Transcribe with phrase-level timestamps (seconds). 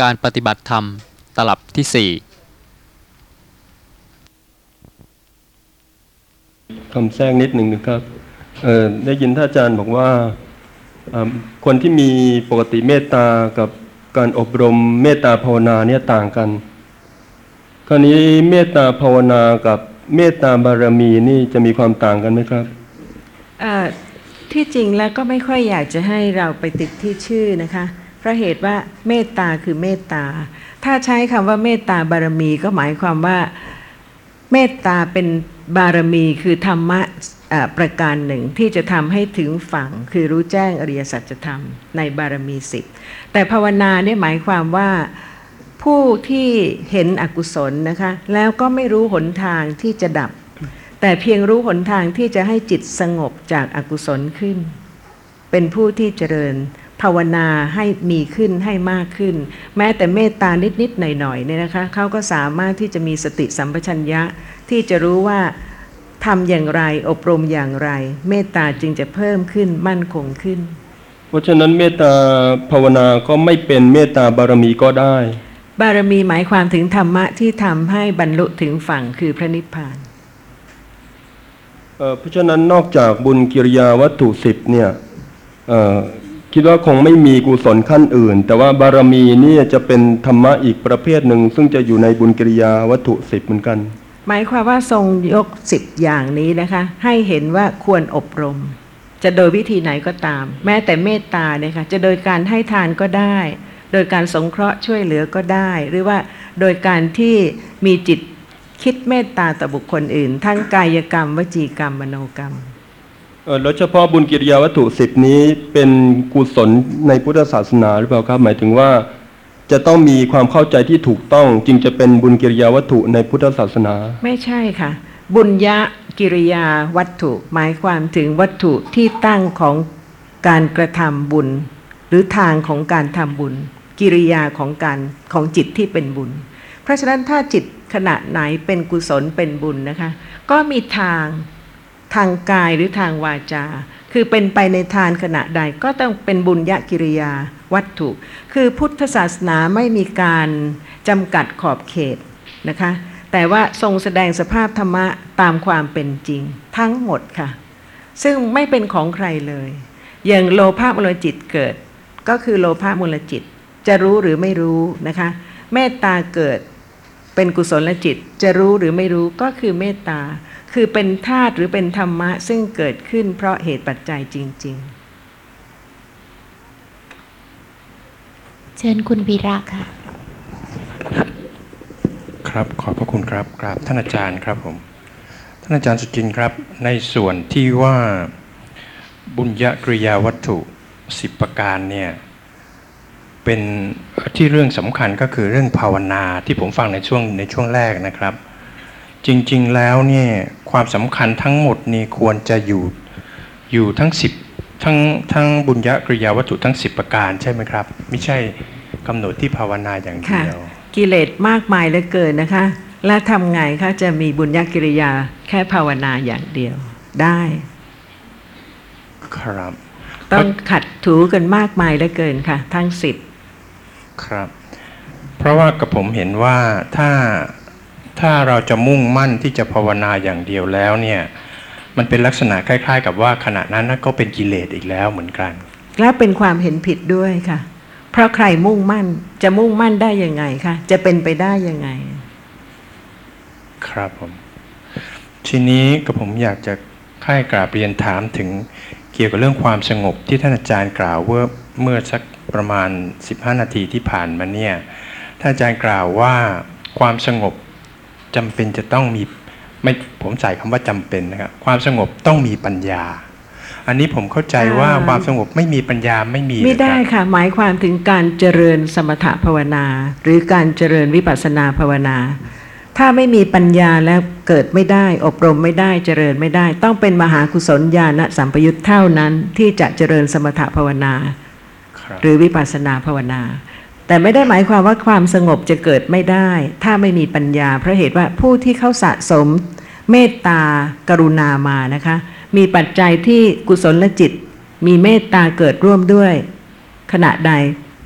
[0.00, 0.84] การปฏิบัติธรรม
[1.36, 2.10] ตลับที่สี่
[6.92, 8.00] คำแทรกนิดหนึ่งนะครับ
[8.62, 10.08] เอ่อได้ยินท่านอาจารย์บอกว่า
[11.14, 11.28] อ่า
[11.64, 12.10] คนที่มี
[12.50, 13.26] ปกติเมตตา
[13.58, 13.68] กับ
[14.16, 16.48] การอบรมเมตตาภาวนาเนี่ยต่างกัน
[17.88, 18.20] คราวนี้
[18.50, 19.78] เมตตาภาวนากับ
[20.16, 22.64] เมตตาบารมีนี่จะมีความต่างกันไหมครับ
[23.60, 23.86] เอ่อ
[24.52, 27.86] ที่จริงแล้วก็ไม่ค่อยอยากจะให้เราไปติดที่ชื่อนะคะ
[28.20, 28.76] เพราะเหตุว่า
[29.08, 30.24] เมตตาคือเมตตา
[30.84, 33.38] ถ้าใช้คำว่าเมตตาบารมีก็หมายความว่า
[34.52, 35.26] เมตตาเป็น
[35.76, 37.00] บารมีคือธรรมะ
[37.78, 41.60] ประการหนึ่งที่จะทำให้ถึงฝั่งคือรู้แจ้งอริยสัจธรรม
[41.96, 42.84] ในบารมีสิบ
[43.32, 44.90] แต่ภาวนาเนี่ยหมายความว่า
[45.82, 46.48] ผู้ที่
[46.92, 50.30] เห็นอกุศลนะคะแล้วก็ไม่รู้หนทางที่จะดับ
[51.00, 54.56] แต่เพียงรู้หนทางที่จะให้จิตสงบจากอากุศลขึ้น
[55.50, 56.54] เป็นผู้ที่เจริญ
[57.02, 59.36] ภาวนาให้มีขึ้นให้มากขึ้น
[59.76, 64.22] แม้แต่เมตตานิดๆหน่อยๆเนี่ยนะคะเขาก็สามารถที่จะมีสติสัมปชัญญะ
[64.70, 65.40] ที่จะรู้ว่า
[66.24, 67.90] ทำอย่างไรอบรมอย่างไร
[68.28, 70.60] เมตตาจึงจะเพิ่มขึ้นมั่นคงขึ้น
[71.28, 72.12] เพราะฉะนั้นเมตตา
[72.70, 75.16] ภาวนาก็ไม่เป็นเมตตาบารมีก็ได้
[75.80, 79.96] บารมีหมายความถึงธรรมะที่ทำให้บรรลุถึงฝั่งคือพระนิพพาน
[81.98, 84.88] เอ่อเพราะฉะนั้นนอกจากบุญกิริยาวัตถุสิบเนี่ย
[85.68, 85.98] เอ่อ
[86.54, 93.78] คิดว่าคงไม่มีกุศลขั้นอื่น แต่ว่าบารมีนี่จะเป็นธรรมะอีกประเภทหนึ่ง ซึ่งจะอยู่ในบุญกิริยาวัตถุสิบเหมือนกัน
[94.28, 98.58] หมายความว่าทรงยกสิบอย่างนี้นะคะ ให้เห็นว่าควรอบรม
[99.22, 103.38] จะโดยวิธีไหนก็ตาม แม้แต่เมตตาเนี่ยค่ะจะโดยการให้ทานก็ได้
[103.92, 106.18] โดยการสงเคราะห์ช่วยเหลือก็ได้ หรือว่า
[106.60, 107.36] โดยการที่
[107.86, 108.20] มีจิต
[108.82, 112.54] คิดเมตตาต่อบุคคลอื่น ทั้งกายกรรม วจีกรรมมโนกรรม
[113.62, 115.40] แล้วเฉพาะบุญกิริยาวัตถุสิบนี้
[115.72, 115.90] เป็น
[116.32, 116.70] กุศล
[117.08, 118.90] ในพุทธศาสนาหรือเปล่าครับ หมายถึงว่า
[119.70, 123.94] จะต้องมีความเข้าใจที่ถูกต้องจึงจะเป็นบุญกิริยาวัตถุในพุทธศาสนา
[124.24, 124.90] ไม่ใช่ค่ะ
[125.34, 125.78] บุญญะ
[126.18, 126.64] กิริยา
[126.96, 129.74] วัตถุ หมายความถึงวัตถุที่ตั้งของ
[130.48, 131.48] การกระทำบุญ
[132.08, 133.54] หรือทางของการทำบุญ
[134.00, 134.98] กิริยาของการ
[135.32, 136.30] ของจิตที่เป็นบุญ
[136.82, 140.10] เพราะฉะนั้นถ้าจิตขณะไหนเป็นกุศลเป็นบุญนะคะ
[140.50, 141.24] ก็มีทาง
[142.14, 143.64] ทางกายหรือทางวาจา
[144.12, 147.32] คือเป็นไปในทานขณะใดก็ต้องเป็นบุญญกิริยา
[147.74, 148.08] วัตถุ
[148.52, 150.48] คือพุทธศาสนาไม่มีการ
[151.08, 152.16] จำกัดขอบเขต
[152.68, 152.90] นะคะ
[153.32, 155.06] แต่ว่าทรงแสดงสภาพธรรมะ
[155.40, 156.42] ตามความเป็นจริง
[156.78, 157.48] ทั้งหมดค่ะ
[158.22, 159.68] ซึ่งไม่เป็นของใครเลย
[160.26, 161.74] อย่างโลภะมูลจิตเกิด
[162.28, 163.42] ก็คือโลภะมูลจิต
[163.86, 165.28] จะรู้หรือไม่รู้นะคะ
[165.72, 166.58] เมตตาเกิด
[167.34, 170.20] เป็นกุศลจิต จะรู้หรือไม่รู้ก็คือเมตตา
[170.72, 174.86] คือเป็นธาตุหรือเป็นธรรมะ ซึ่งเกิดขึ้นเพราะเหตุปัจจัยจริง ๆ
[178.78, 179.84] เชิญคุณวีระค่ะ
[182.48, 184.76] ครับขอบพระคุณครับกราบท่านอาจารย์ครับผม
[185.62, 186.52] ท่านอาจารย์สุจินต์ครับ
[186.84, 187.96] ในส่วนที่ว่า
[189.36, 190.58] บุญญกริยาวัตถุ
[191.18, 192.10] สิบประการเนี่ย
[193.44, 193.60] เป็น
[194.36, 198.34] ที่เรื่องสำคัญก็คือเรื่องภาวนาที่ผมฟังในช่วงในช่วงแรกนะครับ
[199.26, 200.30] จริง ๆ แล้วเนี่ย
[200.70, 202.82] ความสำคัญทั้งหมดนี่ควรจะอยู่
[203.72, 204.32] อยู่ทั้งสิบ
[204.84, 204.96] ทั้ง
[205.32, 208.38] ทั้งบุญญกริยาวัตถุทั้งสิบประการใช่ไหมครับ ไม่ใช่
[209.06, 210.60] กำหนดที่ภาวนาอย่างค่ะเดียว
[210.96, 212.64] กิเลสมากมายเหลือเกินนะคะ
[213.06, 215.10] และทำไงคะจะมีบุญญกิริยา
[215.48, 216.74] แค่ภาวนาอย่างเดียว
[217.22, 217.40] ได้
[219.38, 219.72] ครับ
[220.32, 223.16] ต้องขัดถูกันมากมายเหลือเกินค่ะ ทั้งสิบ
[224.24, 224.48] ครับ
[225.38, 226.58] เพราะว่ากับผมเห็นว่า
[226.96, 227.10] ถ้า
[228.20, 231.20] ถ้าเราจะมุ่งมั่นที่จะภาวนาอย่างเดียวแล้วเนี่ย
[231.96, 235.52] มันเป็นลักษณะคล้าย ๆ กับว่าขณะนั้นน่ะก็เป็นกิเลสอีกแล้วเหมือนกัน
[236.00, 237.58] และเป็นความเห็นผิดด้วยค่ะ
[238.12, 239.06] เพราะใครมุ่งมั่น
[239.42, 241.88] จะมุ่งมั่นได้ยังไงคะจะเป็นไปได้ยังไง
[243.88, 244.32] ครับผม
[245.46, 246.72] ทีนี้กับผมอยากจะ
[247.24, 248.48] ค่ายกราบเรียนถามถึง
[249.14, 251.44] เกี่ยวกับเรื่องความสงบที่ท่านอาจารย์กล่าวเมื่อ
[251.82, 252.22] เมื่อสัก
[252.54, 252.88] ประมาณ
[253.24, 254.74] 15 นาทีที่ผ่านมาเนี่ย
[255.40, 256.34] ท่านอาจารย์กล่าวว่า
[256.98, 257.54] ความสงบ
[258.36, 259.22] จำเป็นจะต้องมี
[259.82, 259.92] ไม่
[260.22, 263.04] ผมใส่คำว่าจำเป็นนะครับความสงบต้องมีปัญญา
[263.88, 269.84] อันนี้ผมเข้าใจว่าอ่าความสงบไม่มีปัญญาไม่มี ไม่ได้นะครับค่ะ หมายความถึงการเจริญสมถภาวนา
[270.22, 272.16] หรือการเจริญวิปัสสนาภาวนา
[272.98, 281.14] ถ้าไม่มีปัญญาแล้วเกิดไม่ได้ อบรมไม่ได้เจริญไม่ได้ ต้องเป็นมหากุศลญาณสัมปยุตเท่านั้นที่จะเจริญสมถภาวนา
[282.00, 283.42] ครับหรือวิปัสสนาภาวนา
[284.10, 286.50] แต่ไม่ได้หมายความว่าความสงบจะเกิดไม่ได้
[286.84, 289.46] ถ้าไม่มีปัญญา เพราะเหตุว่าผู้ที่เขาสะสม
[290.10, 290.60] เมตตา
[291.08, 292.16] กรุณามานะคะ
[292.56, 294.32] มีปัจจัยที่กุศลจิต
[294.86, 296.34] มีเมตตาเกิดร่วมด้วย
[297.12, 297.52] ขณะใด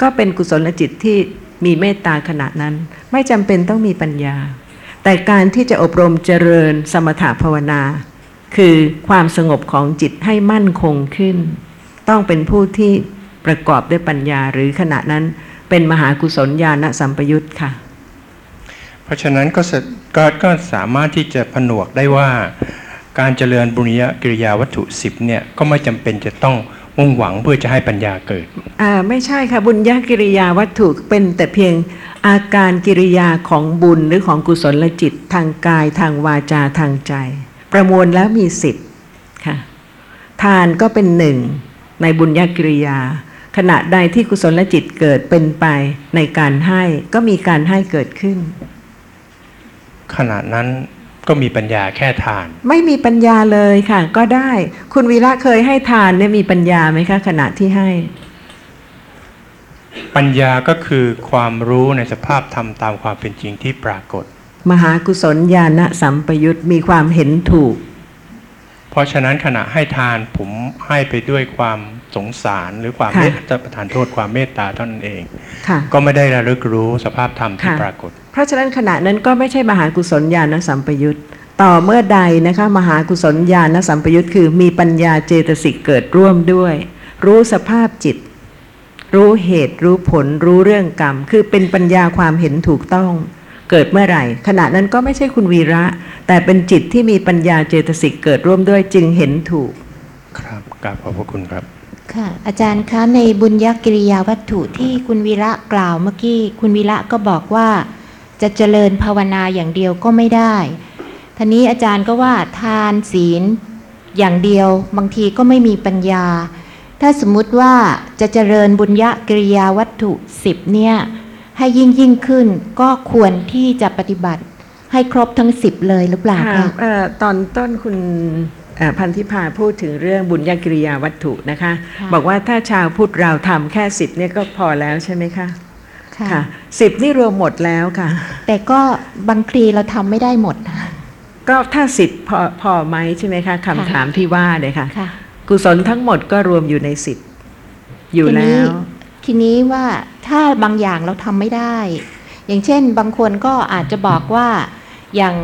[0.00, 1.16] ก็เป็นกุศลจิตที่
[1.64, 2.74] มีเมตตาขณะนั้น
[3.12, 4.36] ไม่จำเป็นต้องมีปัญญา
[5.02, 7.82] แต่การที่จะอบรมเจริญสมถะภาวนา
[8.56, 8.76] คือ
[9.08, 11.36] ความสงบของจิตให้มั่นคงขึ้น
[12.08, 12.92] ต้องเป็นผู้ที่
[13.46, 15.24] ประกอบด้วยปัญญาหรือขณะนั้น
[15.76, 17.70] เป็นมหากุศลญาณสัมปยุตค่ะ
[19.04, 19.78] เพราะฉะนั้นก็สะ
[20.16, 22.28] ก็ก็สามารถที่จะผนวกได้ว่า
[23.18, 26.56] การเจริญบุญญกิริยาวัตถุสิบเนี่ยก็ไม่จำเป็นจะต้อง
[26.98, 28.46] มุ่งหวังเพื่อจะให้ปัญญาเกิด
[28.82, 31.74] อ่าไม่ใช่ค่ะบุญญกิริยาวัตถุเป็นแต่เพียง
[32.26, 37.14] อาการกิริยาของบุญหรือของกุศลจิตทางกายทางวาจาทางใจ
[37.72, 38.76] ประมวลแล้วมีสิบ
[39.46, 39.56] ค่ะ
[40.42, 41.36] ทานก็เป็นหนึ่ง
[42.02, 42.98] ในบุญญกิริยา
[43.56, 45.66] ขณะใดที่กุศลจิตเกิดเป็นไป
[46.16, 46.82] ในการให้
[47.14, 48.38] ก็มีการให้เกิดขึ้น
[50.16, 50.68] ขณะนั้น
[51.28, 54.50] ก็มีปัญญาแค่ทาน ไม่มีปัญญาเลยค่ะ ก็ได้
[54.92, 57.90] คุณวีระเคยให้ทานเนี่ยมีปัญญาไหมคะ ขณะที่ให้
[60.16, 64.24] ปัญญาก็คือความรู้ในสภาพธรรมตามความเป็นจริงที่ปรากฏ
[64.70, 67.74] มหากุศลญาณสัมปยุตมีความเห็นถูก
[68.90, 70.50] เพราะฉะนั้นขณะให้ทานผม
[70.86, 71.78] ให้ไปด้วยความ
[72.16, 75.22] สงสารหรือความค่ะเมตตาประทานโทษความเมตตาเท่านั้นเอง
[75.68, 81.18] ค่ะก็ไม่ได้ระลึกรู้สภาพธรรมที่ค่ะปรากฏ เพราะฉะนั้นขณะนั้นก็ไม่ใช่มหากุศลญาณสัมปยุต
[81.62, 86.74] ต่อเมื่อใดนะคะมหากุศลญาณสัมปยุตคือมีปัญญาเจตสิกเกิดร่วมด้วย
[87.24, 88.16] รู้สภาพจิต
[89.14, 93.12] รู้เหตุรู้ผลรู้เรื่องกรรม คือเป็นปัญญาความเห็นถูกต้อง
[93.70, 95.84] เกิดเมื่อไหร่ ขณะนั้นก็ไม่ใช่คุณวีระ
[96.26, 99.72] แต่เป็นจิตที่มีปัญญาเจตสิกเกิดร่วมด้วยจึงเห็นถูก
[100.38, 101.64] ครับกราบขอบพระคุณครับ
[102.12, 107.68] ค่ะ อาจารย์คะในบุญญกิริยาวัตถุที่คุณวีระกล่าวเมื่อกี้ คุณวีระก็บอกว่า
[108.42, 110.54] จะเจริญภาวนาอย่างเดียวก็ไม่ได้
[111.36, 113.42] ทีนี้อาจารย์ก็ว่าทานศีล
[114.18, 116.26] อย่างเดียว บางทีก็ไม่มีปัญญา
[117.00, 117.72] ถ้าสมมุติว่า
[118.20, 120.12] จะเจริญบุญญกิริยาวัตถุ
[120.44, 120.94] สิบเนี่ย
[121.58, 122.46] ให้ยิ่งยิ่งขึ้น
[122.80, 124.42] ก็ควรที่จะปฏิบัติ
[124.92, 127.96] ให้ครบทั้งสิบเลยหรือเปล่าคะคะตอนต้นคุณ
[128.98, 135.46] พันธิพาพูดถึงเรื่องบุญญกิริยาวัตถุนะคะค่ะบอกว่าถ้าชาวพุทธเราทำแค่สิบเนี่ยก็พอแล้วใช่ไหมคะ
[136.16, 136.42] ค่ะค่ะ
[136.80, 138.08] สิบนี่รวมหมดแล้วค่ะ
[138.46, 138.80] แต่ก็
[139.28, 140.76] บางทีเราทำไม่ได้หมดนะ
[141.48, 145.08] ก็ถ้าสิบพอพอไหมใช่ไหมคะคำถามที่ว่าเลยค่ะค่ะ
[145.48, 147.18] กุศลทั้งหมดก็รวมอยู่ในสิบ
[148.14, 148.68] อยู่ทีแล้นี้ว
[149.24, 149.84] ทีนี้ว่า
[150.28, 151.76] ถ้าบางอย่างเราทำไม่ได้
[152.46, 154.48] อย่างเช่นบางคนก็อาจจะบอกว่า
[155.16, 155.34] อย่าง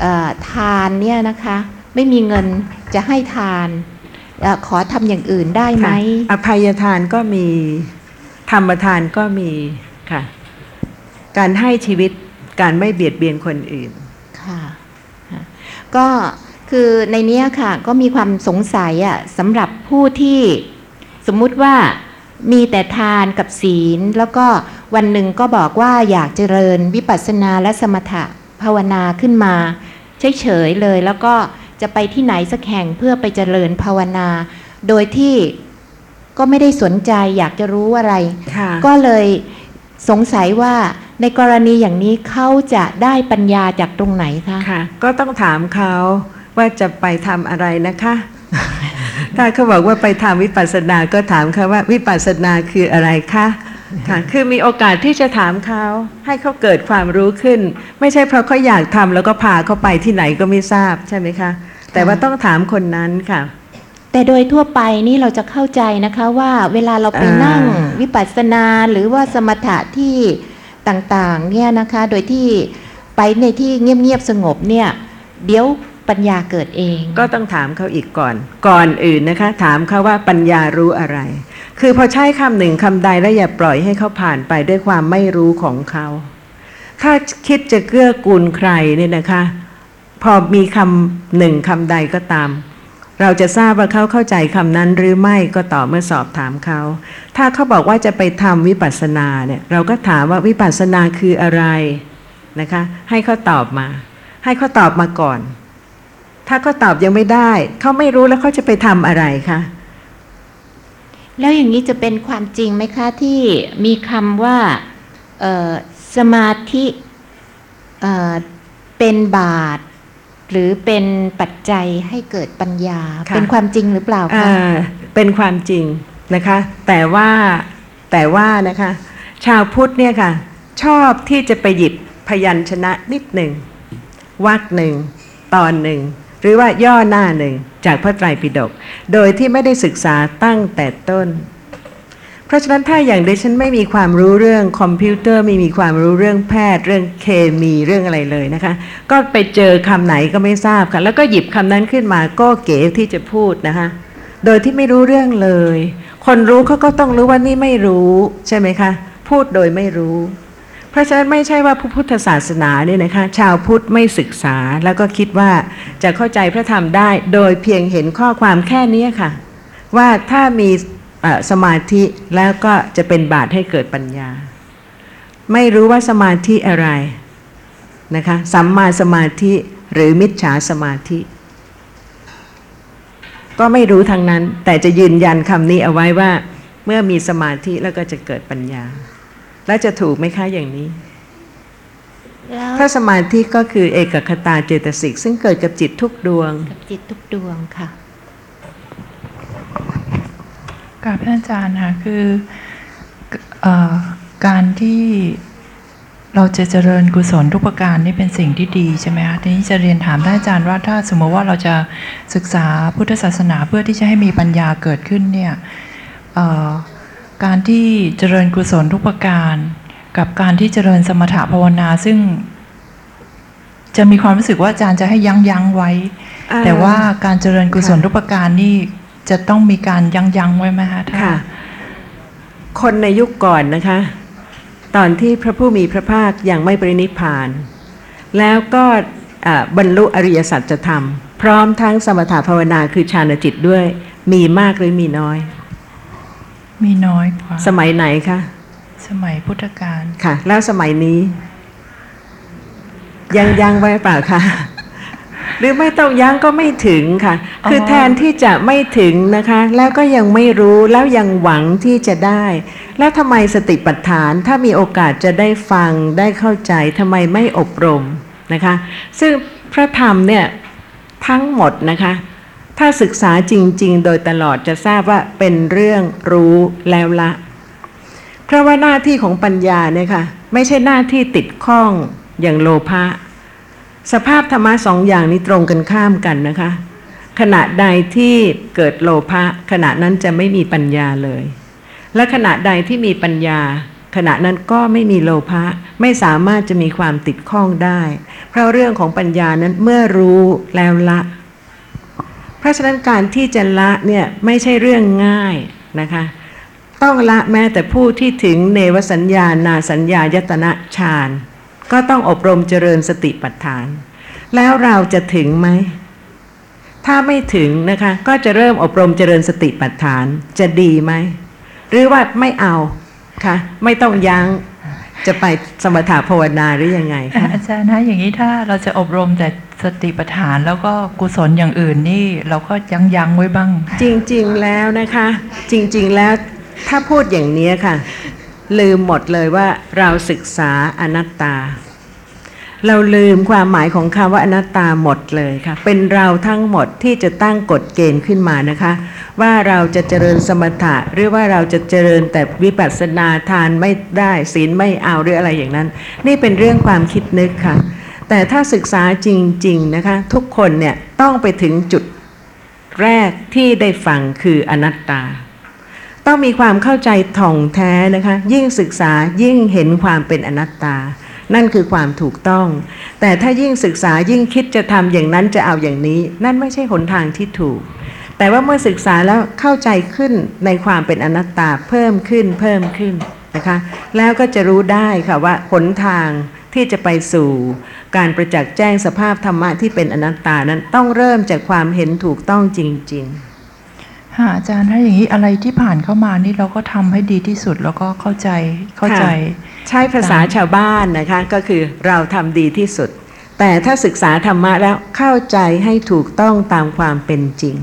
[0.00, 1.58] เอ่อทานเนี่ยนะคะ
[2.00, 2.46] ไม่มีเงิน
[2.94, 3.68] จะให้ทาน
[4.42, 7.46] เออขอทำอย่างอื่นได้ไหมค่ะอภัยทานก็มี
[8.50, 9.50] ธรรมทานก็มี
[10.10, 10.22] ค่ะ
[11.38, 12.10] การให้ชีวิต
[12.60, 13.90] การไม่เบียดเบียนคนอื่น
[14.42, 14.60] ค่ะ
[15.30, 15.42] ค่ะ
[15.96, 16.06] ก็
[16.70, 20.40] คือในเนี้ยค่ะก็มีความสงสัยอะสำหรับผู้ที่
[21.26, 21.74] สมมุติว่า
[22.52, 24.46] มีแต่ทานกับศีล แล้วก็
[24.94, 28.24] วันหนึ่งก็บอกว่าอยากเจริญวิปัสสนาและสมถะ
[28.62, 29.54] ภาวนาขึ้นมา
[30.20, 31.34] เฉยๆเลย แล้วก็
[31.82, 34.28] จะไปที่ไหนสักแห่งเพื่อไปเจริญภาวนา
[34.88, 35.34] โดยที่
[36.38, 38.14] ก็ไม่ได้สนใจอยากจะรู้อะไร
[38.56, 39.26] ค่ะก็เลย
[40.08, 40.74] สงสัยว่า
[41.20, 45.94] ในกรณีอย่างนี้เขาจะได้ปัญญาจากตรงไหนคะค่ะก็ต้องถามเขา
[46.56, 48.14] ว่าจะไปทำอะไรนะคะ
[49.36, 53.46] ถ้าเขาบอกว่าไปทำวิปัสสนา ก็ถามเขาว่าวิปัสสนาคืออะไรคะ
[54.08, 55.84] ค่ะคือมีโอกาสที่จะถามเขา
[56.26, 57.60] ให้เขาเกิดความรู้ขึ้น
[58.00, 61.50] ไม่ใช่เพราะเขาอยากทำแล้วก็พาเขาไปที่ไหนก็ไม่ทราบใช่ไหมคะ
[61.92, 63.42] แต่ว่าต้องถามคนนั้นค่ะ
[64.12, 67.62] แต่โดยทั่วไปนี่เราจะเข้าใจนะคะว่าเวลาเราไปอ่านั่นั่ง
[68.00, 70.16] วิปัสสนาหรือว่าสมถะที่
[70.88, 72.46] ต่างๆเนี่ยนะคะ โดยที่
[73.16, 74.88] ไปในที่เงียบๆสงบเนี่ย
[75.46, 75.66] เดี๋ยว
[76.08, 78.34] ปัญญาเกิดเอง ก็ต้องถามเขาอีกก่อน
[78.68, 81.18] ก่อนอื่นนะคะ ถามเขาว่าปัญญารู้อะไร
[81.80, 86.06] คือพอใช้คำหนึ่งคำใดแล้วอย่าปล่อยให้เขาผ่านไปด้วยความไม่รู้ของเขา
[87.02, 87.12] ถ้า
[87.46, 89.42] คิดจะเกื้อกูลใครเนี่ยนะคะ
[90.22, 92.50] พอมีคำหนึ่งคำใดก็ตาม
[93.20, 96.80] เราจะทราบว่าเขาเข้าใจคำนั้นหรือไม่ก็ต่อเมื่อสอบถามเขา
[97.36, 101.64] ถ้าเขาบอกว่าจะไปทำวิปัสสนาเนี่ยเราก็ถามว่าวิปัสสนาคืออะไร
[102.60, 103.86] นะคะ ให้เขาตอบมา
[104.44, 105.40] ให้เขาตอบมาก่อน
[106.48, 109.60] ถ้าเขาตอบยังไม่ได้ เขาไม่รู้แล้วเขาจะไปทำอะไรคะ
[111.40, 113.40] แล้วอย่างนี้จะเป็นความจริงไหมคะที่
[113.84, 114.58] มีคำว่า
[116.16, 116.84] สมาธิ
[118.00, 119.82] เเป็นบาตร
[120.50, 121.04] หรือเป็น
[121.40, 124.74] ปัจจัยให้เกิดปัญญาค่ะเป็นความจริงหรือเปล่าคะอ่า
[125.14, 125.84] เป็นความจริง
[126.34, 127.30] นะคะ แต่ว่า
[128.12, 128.90] แต่ว่านะคะ
[129.46, 130.32] ชาวพุทธเนี่ยค่ะ
[130.82, 131.94] ชอบที่จะไปหยิบ
[132.28, 133.50] พยัญชนะนิดหนึ่ง
[134.46, 134.92] วรรคหนึ่ง
[135.54, 136.00] ตอนหนึ่ง
[136.40, 137.54] หรือว่าย่อหน้าหนึ่ง
[137.86, 138.70] จากพระไตรปิฎก
[139.12, 141.28] โดยที่ไม่ได้ศึกษาตั้งแต่ต้น
[142.48, 147.26] เพราะฉะนั้นถ้าอย่างดิฉันไม่มีความรู้เรื่องคอมพิวเตอร์ไม่มีความรู้เรื่องแพทย์ เรื่องเค
[147.60, 148.72] มีเรื่องอะไรเลยนะคะ
[149.10, 153.86] ก็ไปเจอคำไหนก็ไม่ทราบค่ะ แล้วก็หยิบคำนั้นขึ้นมาก็เก๋ที่จะพูดนะคะ
[154.44, 155.78] โดยที่ไม่รู้เรื่องเลย
[156.26, 158.10] คนรู้เขาก็ต้องรู้ว่านี่ไม่รู้
[158.48, 158.90] ใช่ไหมคะ
[159.28, 160.16] พูดโดยไม่รู้
[160.90, 165.50] เพราะฉะนั้นไม่ใช่ว่าพระพุทธศาสนาเนี่ยนะคะ ชาวพุทธไม่ศึกษาแล้วก็คิดว่า
[166.02, 169.30] จะเข้าใจพระธรรมได้ โดยเพียงเห็นข้อความแค่นี้ค่ะ
[169.96, 170.70] ว่าถ้ามี
[171.50, 172.02] สมาธิ
[172.34, 174.28] แล้วก็จะเป็นบาตให้เกิดปัญญา
[175.52, 176.88] ไม่รู้ว่าสมาธิอะไร
[178.16, 179.52] นะคะสัมมาสมาธิ
[179.94, 181.18] หรือมิจฉาสมาธิ
[183.58, 186.30] ก็ไม่รู้ทางนั้น แต่จะยืนยันคำนี้เอาไว้ว่า
[186.86, 188.84] เมื่อมีสมาธิแล้วก็จะเกิดปัญญา
[189.66, 190.88] แล้วจะถูกไหมคะอย่างนี้
[192.50, 197.88] แล้วถ้าสมาธิก็คือเอกคตาเจตสิกซึ่งเกิดกับจิตทุกดวง กับจิตทุกดวงค่ะ
[201.04, 202.24] กราบท่านอาจารย์ค่ะคือ
[203.64, 203.66] อ
[204.46, 205.02] การที่
[206.34, 211.74] เราจะเจริญกุศลทุกประการนี่เป็นสิ่งที่ดีใช่ไหมคะทีนี้จะเรียนถามท่านอาจารย์ว่าถ้าสมมติว่าเราจะ
[212.34, 215.52] ศึกษาพุทธศาสนาเพื่อที่จะให้มีปัญญาเกิดขึ้นเนี่ย
[217.44, 217.86] การที่
[218.18, 219.54] เจริญกุศลทุกประการ
[220.18, 222.18] กับการที่เจริญสมถะภาวนาซึ่ง
[223.96, 225.90] จะมีความรู้สึกว่าอาจารย์จะให้ยั้งยั้งไว้
[226.64, 228.74] แต่ว่าการเจริญกุศลทุกประการนี่
[229.30, 231.34] จะต้องมีการยั้งยั้งๆไว้ไหมคะถ้าค่ะ
[232.80, 233.98] คนในยุคก่อนนะคะ
[234.96, 237.48] ตอนที่พระผู้มีพระภาคยังไม่ปรินิพพาน
[238.38, 238.84] แล้วก็
[239.46, 241.04] อ่าบรรลุอริยสัจธรรม
[241.42, 243.84] พร้อมทั้งสมถภาวนาคือฌานจิตด้วย
[244.32, 245.38] มีมากหรือมีน้อย
[246.84, 248.38] มีน้อยกว่าสมัยไหนคะ
[249.08, 251.18] สมัยพุทธกาลค่ะ แล้วสมัยนี้
[253.36, 254.40] ยังยังไว้เปล่าคะ
[255.58, 257.34] หรือไม่ต้องยังก็ไม่ถึงค่ะ
[257.70, 262.44] คือแทนที่จะไม่ถึงนะคะ แล้วก็ยังไม่รู้แล้วยังหวังที่จะได้
[262.98, 268.02] แล้วทำไมสติปัฏฐานถ้ามีโอกาสจะได้ฟังได้เข้าใจทำไมไม่อบรม
[268.52, 268.74] นะคะ
[269.20, 269.32] ซึ่ง
[269.72, 270.44] พระธรรมเนี่ย
[271.28, 272.12] ทั้งหมดนะคะ
[272.78, 276.56] ถ้าศึกษาจริง ๆ โดยตลอดจะทราบว่าเป็นเรื่องรู้
[276.90, 277.30] แล้วละ
[278.46, 280.22] เพราะว่าหน้าที่ของปัญญาเนี่ยค่ะ
[280.54, 281.92] ไม่ใช่หน้าที่ติดข้อง
[282.42, 283.04] อย่างโลภะ
[284.12, 286.70] สภาพธรรมะสองอย่างนี้ตรงกันข้ามกันนะคะ
[287.40, 287.86] ขณะใด
[288.16, 288.36] ที่
[288.76, 291.42] เกิดโลภะขณะนั้นจะไม่มีปัญญาเลย
[292.14, 293.60] และขณะใดที่มีปัญญา
[294.16, 295.64] ขณะนั้นก็ไม่มีโลภะ
[296.00, 298.00] ไม่สามารถจะมีความติดข้องได้
[298.50, 300.42] เพราะเรื่องของปัญญานั้นเมื่อรู้
[300.76, 301.20] แล้วละ
[302.58, 305.56] เพราะฉะนั้นการที่จะละเนี่ยไม่ใช่เรื่องง่าย
[306.00, 306.24] นะคะ
[307.02, 311.30] ต้องละแม้แต่ผู้ที่ถึงเนวสัญญานาสัญญายตนะฌาน
[311.92, 313.86] ก็ต้องอบรมเจริญสติปัฏฐาน
[314.56, 315.68] แล้วเราจะถึงไหม
[317.06, 320.24] ถ้าไม่ถึงนะคะ ก็จะเริ่มอบรมเจริญสติปัฏฐาน
[320.58, 321.12] จะดีไหม
[321.90, 322.74] หรือว่าไม่เอา
[323.44, 324.46] คะไม่ต้องยัง้ง
[325.26, 325.44] จะไป
[325.82, 329.48] สมถะภาวนาหรือยังไงคะอาจารย์นะอย่างนี้ถ้าเราจะอบรมแต่
[329.84, 333.70] สติปัฏฐานแล้วก็กุศลอย่างอื่นนี่เราก็ยั้งยั้งๆไว้บ้าง
[334.02, 335.28] จริง ๆ แล้วนะคะ
[335.72, 336.32] จริง ๆ แล้ว
[336.88, 337.96] ถ้าพูดอย่างนี้ค่ะ
[338.78, 339.66] ลืมหมดเลยว่า
[339.98, 340.70] เราศึกษา
[341.00, 341.54] อนัตตา
[342.86, 348.92] เราลืมความหมายของคำว่าอนัตตาหมดเลยค่ะ เป็นเราทั้งหมดที่จะตั้งกฎเกณฑ์ขึ้นมานะคะ
[349.40, 355.88] ว่าเราจะเจริญสมถะหรือว่าเราจะเจริญแต่วิปัสสนาทานไม่ได้ศีลไม่เอาหรืออะไรอย่างนั้น
[356.26, 357.76] นี่เป็นเรื่องความคิดนึกค่ะ
[358.28, 359.28] แต่ถ้าศึกษาจ
[359.66, 362.04] ริง ๆนะคะ ทุกคนเนี่ยต้องไปถึงจุด
[363.02, 365.22] แรกที่ได้ฟังคืออนัตตา
[366.30, 370.96] ต้องมีความเข้าใจถ่องแท้นะคะ ยิ่งศึกษายิ่งเห็นความเป็นอนัตตา
[371.54, 372.66] นั่นคือความถูกต้อง
[373.20, 377.80] แต่ถ้ายิ่งศึกษายิ่งคิดจะทำอย่างนั้นจะเอาอย่างนี้ นั่นไม่ใช่หนทางที่ถูก
[378.38, 380.32] แต่ว่าเมื่อศึกษาแล้วเข้าใจขึ้น
[380.64, 383.14] ในความเป็นอนัตตาเพิ่มขึ้นเพิ่มขึ้น
[383.56, 383.76] นะคะ
[384.16, 386.28] แล้วก็จะรู้ได้ค่ะว่าหนทาง
[386.74, 387.50] ที่จะไปสู่
[388.16, 392.80] การประจักษ์แจ้งสภาพธรรมะที่เป็นอนัตตานั้นต้องเริ่มจากความเห็นถูกต้องจ
[393.14, 393.47] ริง ๆ
[394.38, 398.50] ค่ะอาจารย์ถ้าอย่างนี้อะไรที่ผ่านเข้ามานี่เราก็ทำให้ดีที่สุดแล้วก็เข้าใจ
[398.98, 399.24] เข้าใจ
[399.88, 403.10] ใช้ภาษาชาวบ้านนะคะก็คือเราทำดีที่สุด
[403.58, 407.76] แต่ถ้าศึกษาธรรมะแล้วเข้าใจให้ถูกต้องตามความเป็นจริง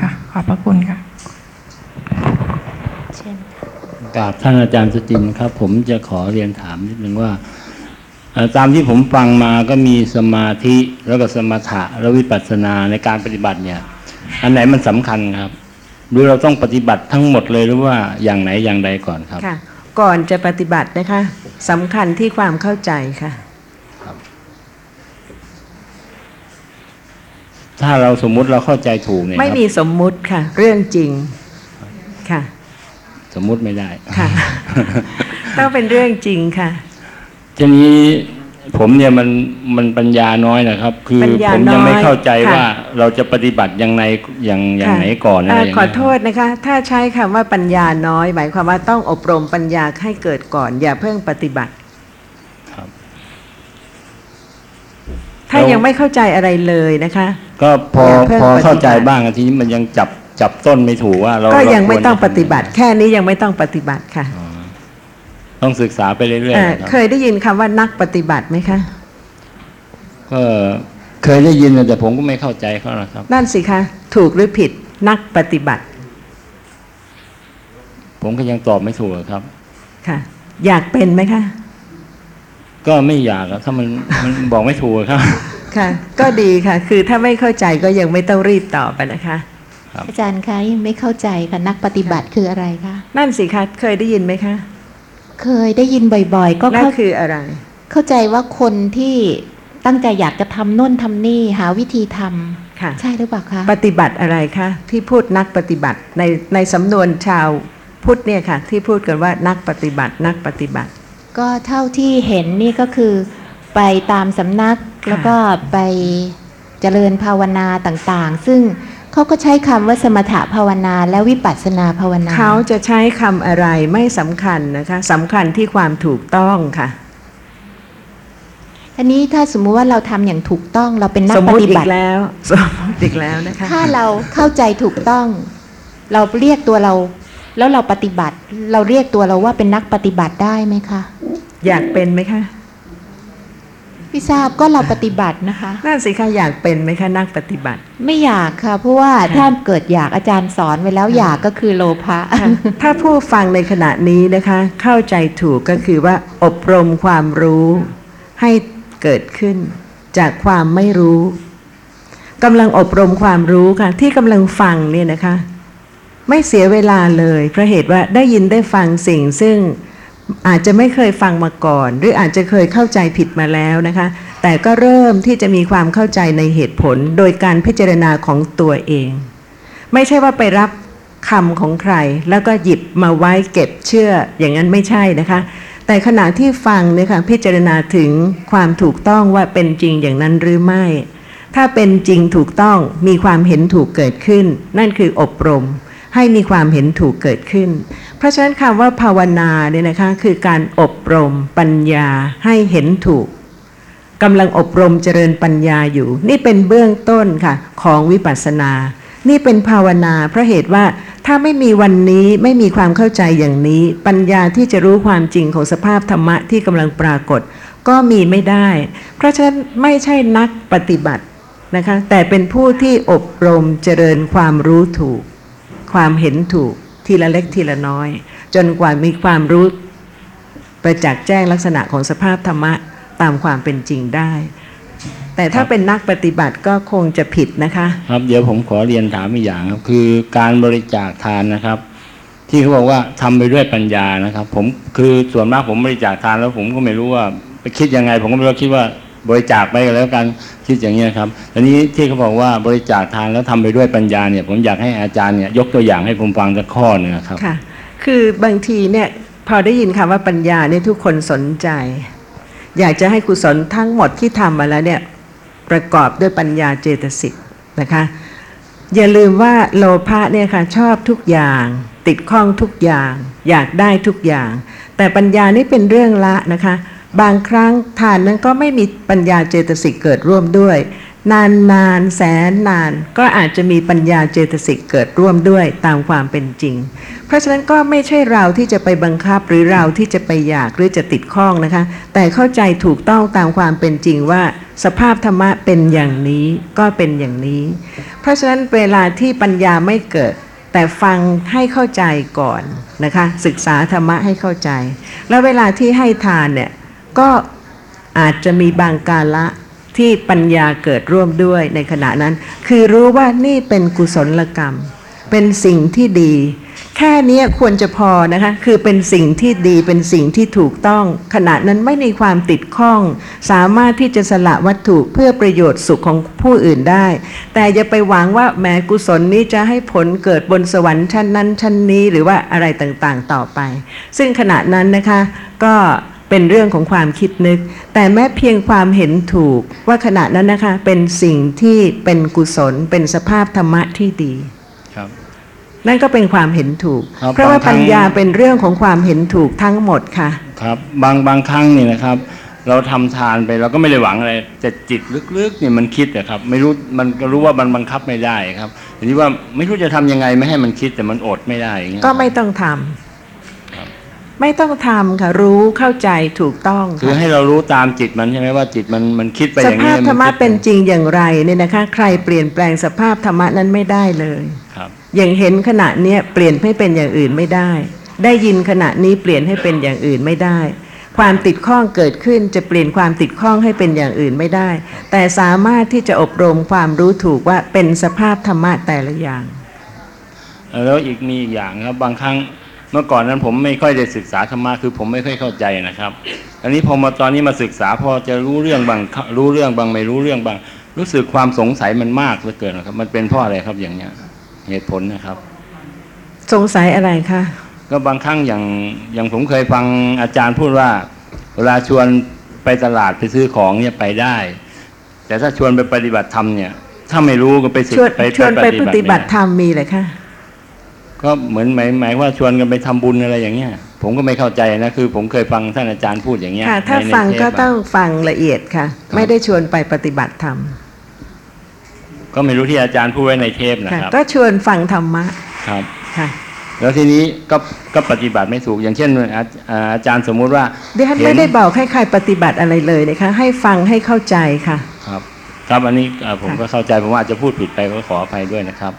[0.00, 0.98] ค่ะขอบพระคุณค่ะ
[3.16, 3.36] เช่น
[4.16, 7.30] กราบท่านอาจารย์สุจินต์ครับ ผมจะขอเรียนถามนิดนึงว่า
[8.32, 13.80] เอ่อตามที่ผมฟังมาก็มีสมาธิแล้วก็สมถะและวิปัสสนาในการปฏิบัติเนี่ย
[14.42, 15.52] อันไหนมันสำคัญครับ
[16.10, 19.56] หรือเราต้องปฏิบัติทั้งหมดเลยหรือว่าอย่างไหนอย่างใดก่อนครับค่ะ
[20.00, 21.20] ก่อนจะปฏิบัตินะคะ
[21.70, 22.92] สำคัญที่ความเข้าใจ
[23.22, 23.32] ค่ะ
[27.82, 31.10] ถ้าเราสมมุติเราเข้าใจถูกเนี่ยคไม่รับมีสมมุติค่ะ เรื่องจริง
[32.30, 32.40] ค่ะ
[33.34, 34.28] สมมุติไม่ได้ค่ะ
[35.58, 36.70] ต้องเป็นเรื่องจริงค่ะ
[37.56, 37.92] ทีนี้
[38.78, 39.28] ผมเนี่ยมัน
[39.76, 42.64] มันปัญญาน้อยนะครับ คือปัญญาผมยังไม่น้อยเข้าใจค่ะ ว่า
[42.98, 44.02] เราจะปฏิบัติยังไง
[44.44, 51.72] อย่างอย่างค่ะไหนก่อนอะไรเอ่ออย่างขอเงี้ยโทษนะคะ ถ้าใช้คำว่าปัญญาน้อย หมายความว่าต้องอบรมปัญญาให้เกิดก่อน อย่าเพิ่งปฏิบัติ
[52.74, 52.88] ครับ
[55.50, 57.26] ถ้ายังไม่เข้าใจอะไรเลยนะคะ
[57.62, 60.08] ก็พออย่าเพิ่งพอเข้าใจปฏิบัติ บ้างอะทีนี้มันยังจับ
[60.40, 64.45] จับต้นไม่ถูกว่าเราก็เรายังไม่ควรต้องจะปฏิบัติ แค่นี้ยังไม่ต้องปฏิบัติค่ะ อ๋อ
[65.62, 68.78] ต้องศึกษาไปเรื่อยเอ่อๆนะเคครับยได้ยินคำว่านักปฏิบัติไหมคะ
[70.32, 70.42] ก็
[71.24, 73.80] เคยได้ยินแต่ผมก็ไม่เข้าใจเขานะครับนั่นสิคะ
[74.14, 74.70] ถูกหรือผิด
[75.08, 75.84] นักปฏิบัติ
[78.22, 79.42] ผมก็ยังตอบไม่ถูกอะครับ
[80.08, 80.18] ค่ะ
[80.66, 81.42] อยากเป็นไหมคะ
[82.86, 83.86] ก็ไม่อยากอะถ้ามัน
[84.24, 85.20] มันบอกไม่ถูกอะครับ
[85.76, 85.88] ค่ะ
[86.20, 89.36] ก็ดีค่ะ คือถ้าไม่เข้าใจก็ยังไม่ต้องรีบตอบอะนะคะ
[90.08, 94.54] อาจารย์คะยังไม่เข้าใจค่ะนักปฏิบัติคืออะไรคะนั่นสิคะเคยได้ยินไหมคะ
[95.42, 97.36] เคยได้ยินบ่อยๆ ก็นั่นเข้าคืออะไร
[97.90, 99.16] เข้าใจว่าคนที่
[99.86, 106.22] ตั้งใจอยากจะทำโน่นทำนี่หาวิธีทำค่ะใช่หรือเปล่าคะปฏิบัติอะไรคะที่พูดนักปฏิบัติใน
[106.54, 107.48] ในสำนวนชาว
[108.04, 110.90] พุทธเนี่ยค่ะ ที่พูดกันว่านักปฏิบัตินักปฏิบัติ
[111.38, 113.14] ก็เท่าที่เห็นนี่ก็คือ
[113.74, 113.80] ไป
[114.12, 114.76] ตามสำนัก
[115.08, 115.36] แล้วก็
[115.72, 115.78] ไป
[116.80, 118.60] เจริญภาวนาต่างๆ ซึ่ง
[119.16, 126.88] เขาก็ใช้คำว่าสมถะภาวนาและวิปัสสนาภาวนา เขาจะใช้คำอะไรไม่สำคัญนะคะสำคัญที่ความถูกต้องค่ะ
[128.96, 132.18] ทีนี้ถ้าสมมุติว่าเราทำอย่างถูกต้องเราเป็นนักสมปมุติฏิอีบักติแล้ว
[132.50, 134.04] สมมติอีกแล้วนะคะถ้าเรา
[134.34, 135.26] เข้าใจถูกต้อง
[136.12, 136.92] เราเรียกตัวเรา
[137.58, 138.36] แล้วเราปฏิบัติ
[138.72, 141.00] เราเรียกตัวเราว่าเป็นนักปฏิบัติได้ไหมคะ
[141.66, 142.42] อยากเป็นไหมคะ
[144.16, 152.48] พี่ทราบก็เราปฏิบัตินะคะนั่นสิคะอยากเป็นไหมคะนักปฏิบัติ ไม่อยากค่ะ เพราะว่าถ้าเกิดอยากอาจารย์สอนไว้แล้วอยากก็คือโลภะค่ะ
[152.82, 157.66] ถ้าผู้ฟังในขณะนี้นะคะ เข้าใจถูกก็คือว่าอบรมความรู้
[158.40, 158.50] ให้
[159.02, 159.56] เกิดขึ้น
[160.18, 161.20] จากความไม่รู้
[162.44, 165.34] กำลังอบรมความรู้ค่ะ ที่กำลังฟังเนี่ยนะคะ
[166.28, 169.56] ไม่เสียเวลาเลยเพราะเหตุว่าได้ยินได้ฟังสิ่งซึ่ง
[170.48, 174.06] อาจจะไม่เคยฟังมาก่อน หรืออาจจะเคยเข้าใจผิดมาแล้วนะคะ
[174.42, 179.10] แต่ก็เริ่มที่จะมีความเข้าใจในเหตุผล โดยการพิจารณาของตัวเอง
[179.92, 180.70] ไม่ใช่ว่าไปรับ
[181.28, 181.94] คำของใคร
[182.30, 185.40] แล้วก็หยิบมาไว้เก็บเชื่ออย่างนั้นไม่ใช่นะคะ
[185.86, 188.10] แต่ขณะที่ฟังเนี่ยค่ะพิจารณาถึง
[188.52, 190.84] ความถูกต้องว่าเป็นจริงอย่างนั้นหรือไม่
[191.54, 194.44] ถ้าเป็นจริงถูกต้องมีความเห็นถูกเกิดขึ้น
[194.78, 195.64] นั่นคืออบรม
[196.16, 197.70] ให้มีความเห็นถูกเกิดขึ้น
[198.18, 202.08] เพราะฉะนั้นคำว่าภาวนาเนี่ยนะคะคือการอบรมปัญญา
[202.44, 203.26] ให้เห็นถูก
[204.22, 208.72] กำลังอบรมเจริญปัญญาอยู่ นี่เป็นเบื้องต้นค่ะของวิปัสสนา
[209.28, 210.84] นี่เป็นภาวนา เพราะเหตุว่า
[211.26, 217.40] ถ้าไม่มีวันนี้ไม่มีความเข้าใจอย่างนี้ ปัญญาที่จะรู้ความจริงของสภาพธรรมะที่กำลังปรากฏ
[217.88, 218.68] ก็มีไม่ได้
[219.16, 221.24] เพราะฉะนั้นไม่ใช่นักปฏิบัติ
[221.76, 225.22] นะคะแต่เป็นผู้ที่อบรมเจริญความรู้ถูก
[225.96, 226.72] ความเห็นถูก
[227.06, 228.08] ทีละเล็กทีละน้อย
[228.54, 229.66] จนกว่ามีความรู้
[230.82, 232.72] ประจักษ์แจ้งลักษณะของสภาพธรรมะ
[233.20, 234.30] ตามความเป็นจริงได้
[235.36, 240.06] แต่ถ้าเป็นนักปฏิบัติก็คงจะผิดนะคะ ครับเดี๋ยวผมขอเรียนถามอีกอย่างครับคือ
[240.38, 241.78] การบริจาคทานนะครับ
[242.50, 247.24] ที่เขาบอกว่าทำไปด้วยปัญญานะครับ ผมคือส่วนมากผมบริจาคทานแล้วผมก็ไม่รู้ว่า
[247.60, 248.84] ไปคิดยังไง ผมก็ไม่รู้คิดว่า
[249.28, 250.24] บริจาคไปแล้วกัน
[250.66, 257.54] คิดอย่างนี้ครับทีนี้ที่เขาบอกว่าบริจาคทานแล้วทำไปด้วยปัญญาเนี่ย ผมอยากให้อาจารย์เนี่ยยกตัวอย่างให้ผมฟังสักข้อหนึงครับค่ะ
[258.04, 259.08] คือบางทีเนี่ย
[259.48, 261.68] พอได้ยินคำว่าปัญญาเนี่ยทุกคนสนใจ
[262.78, 265.00] อยากจะให้กุศลทั้งหมดที่ทำมาแล้วเนี่ย
[265.70, 267.34] ประกอบด้วยปัญญาเจตสิก
[267.80, 268.02] นะคะ
[268.94, 271.64] อย่าลืมว่าโลภะเนี่ยค่ะชอบทุกอย่าง
[272.06, 273.12] ติดข้องทุกอย่าง
[273.48, 274.50] อยากได้ทุกอย่าง
[274.96, 276.74] แต่ปัญญานี่เป็นเรื่องละนะคะ
[277.20, 280.78] บางครั้งทานนั้นก็ไม่มีปัญญาเจตสิกเกิดร่วมด้วย
[281.32, 286.74] นานนานแสนนานก็อาจจะมีปัญญาเจตสิกเกิดร่วมด้วยตามความเป็นจริง
[287.26, 291.82] เพราะฉะนั้นก็ไม่ใช่เราที่จะไปบังคับหรือเราที่จะไปอยากหรือจะติดข้องนะคะ
[292.14, 294.42] แต่เข้าใจถูกต้องตามความเป็นจริงว่า
[294.84, 296.46] สภาพธรรมะเป็นอย่างนี้
[296.78, 297.62] ก็เป็นอย่างนี้
[298.20, 300.34] เพราะฉะนั้นเวลาที่ปัญญาไม่เกิด
[300.72, 301.18] แต่ฟัง
[301.52, 302.04] ให้เข้าใจ
[302.40, 302.62] ก่อน
[303.04, 304.70] นะคะ ศึกษาธรรมะให้เข้าใจ
[305.28, 306.70] แล้วเวลาที่ให้ทานเนี่ย
[307.18, 307.30] ก็
[308.18, 309.46] อาจจะมีบางกาละ
[309.96, 312.34] ที่ปัญญาเกิดร่วมด้วยในขณะนั้น
[312.68, 314.74] คือรู้ว่านี่เป็นกุศลกรรม
[315.30, 316.34] เป็นสิ่งที่ดี
[316.96, 323.00] แค่นี้ควรจะพอนะคะ คือเป็นสิ่งที่ดีเป็นสิ่งที่ถูกต้อง ขณะนั้นไม่มีความติดข้อง
[323.50, 327.06] สามารถที่จะสละวัตถุเพื่อประโยชน์สุขของผู้อื่นได้
[327.54, 333.60] แต่อย่าไปหวังว่าแหม้กุศลนี้จะให้ผลเกิดบนสวรรค์ชั้นนั้นชั้นนี้หรือว่าอะไรต่างๆต่อไป
[334.18, 335.20] ซึ่งขณะนั้นนะคะ
[335.64, 335.74] ก็
[336.30, 337.58] เป็นเรื่องของความคิดนึก
[337.94, 344.32] แต่แม้เพียงความเห็นถูกว่าขณะนั้นนะคะ เป็นสิ่งที่เป็นกุศล เป็นสภาพธรรมะที่ดี
[344.96, 345.08] ครับ
[345.86, 350.30] นั่นก็เป็นความเห็นถูกครับเพราะว่าบางครั้ปังญญาเป็นเรื่องของความเห็นถูกทั้งหมดค่ะ
[350.62, 352.16] ครับ บางบางครั้งนี่นะครับ
[352.68, 355.00] เราทำทานไปเราก็ไม่ได้หวังอะไรแต่จิต
[355.36, 363.05] ลึกๆเนี่ยมันคิดอะครับ ไม่รู้มันก็รู้ว่ามันบังคับไม่ได้ครับทีนี้ว่าไม่รู้จะทำยังไงไม่ให้มันคิดแต่มันอดไม่ได้อย่างเงี้ยก็ไม่ต้องทำ
[364.40, 374.42] ไม่ต้องทำค่ะรู้เข้าใจถูกต้องคือค่ะให้เรารู้ตามจิตมันใช่ไหมว่าจิตมันมันคิดไปอสย่างภานี้พธรรมะคิดเป็นจริงอย่างไรเนี่ยนะคะ ใครเปลี่ยนแปลงสภาพธรรมะนั้นไม่ได้เลย
[374.76, 377.70] ครับ อย่างเห็นขณะเนี้ยเปลี่ยนให้เป็นอย่างอื่นไม่ได้
[378.24, 380.60] ได้ยินขณะนี้เปลี่ยนให้เป็นอย่างอื่นไม่ได้
[381.18, 384.70] ความติดข้องเกิดขึ้นจะเปลี่ยนความติดข้องให้เป็นอย่างอื่นไม่ได้
[385.10, 389.44] แต่สามารถที่จะอบรมความรู้ถูกว่าเป็นสภาพธรรมะแต่ละอย่าง
[390.84, 396.12] แล้วอีกมีอีกอย่างครับบางครั้งเมื่อก่อนนั้นผมไม่ค่อยได้ศึกษาธรรมะคือผมไม่ค่อยเข้าใจนะครับ
[396.62, 399.00] อันนี้พอมาตอนนี้มาศึกษาพอจะรู้เรื่องบาง
[399.36, 400.56] รู้เรื่องบางไม่รู้เรื่องบาง
[400.98, 404.10] รู้สึกความสงสัยมันมากเหลือเกินนะครับ มันเป็นเพราะอะไรครับอย่างเนี้ย
[404.68, 405.36] เหตุผลนะครับ
[406.52, 407.42] สงสัยอะไรคะ
[407.90, 408.62] ก็บางครั้งอย่าง
[409.14, 409.84] อย่างผมเคยฟัง
[410.22, 410.88] อาจารย์พูดว่า
[411.56, 412.06] เวลาชวน
[412.64, 414.36] ไปตลาดไปซื้อของเนี่ยไปได้
[415.26, 416.72] แต่ถ้าชวนไปปฏิบัติธรรมเนี่ย
[417.10, 420.04] ถ้าไม่รู้ก็ไปศึกชวนชวนไปปฏิบัติไม่ได้ธรรมมีเลยคะ
[421.22, 423.70] ก็เหมือนหมายหมายว่าชวนกันไปทำบุญอะไรอย่างเงี้ย
[424.02, 430.58] ผมก็ไม่เข้าใจนะคือ ผมเคยฟังท่านอาจารย์พูดอย่างเงี้ยค่ะถ้าในในฟังเทปก็อะต้องฟังละเอียดค่ะ ไม่ได้ชวนไปปฏิบัติธรรม
[432.34, 435.24] ก็ไม่รู้ที่อาจารย์พูดไว้ในเทปนะค่ะครับก็ชวนฟังธรรมะ
[435.68, 435.82] ครับ
[436.18, 436.28] ค่ะ
[436.80, 437.56] แล้วทีนี้ก็
[437.94, 440.64] ก็ปฏิบัติไม่ถูกอย่างเช่นอาอ่าอาจารย์สมมุติว่า
[440.96, 444.36] ดิฉันเห็ไม่ได้บอกให้ใครปฏิบัติอะไรเลยนะคะให้ฟังให้เข้าใจ
[444.68, 445.22] ค่ะ ครับ
[445.68, 448.92] ครับอันนี้อ่าผมค่ะก็เข้าใจผมว่าอาจจะพูดผิดไปก็ขออภัยด้วยนะครับ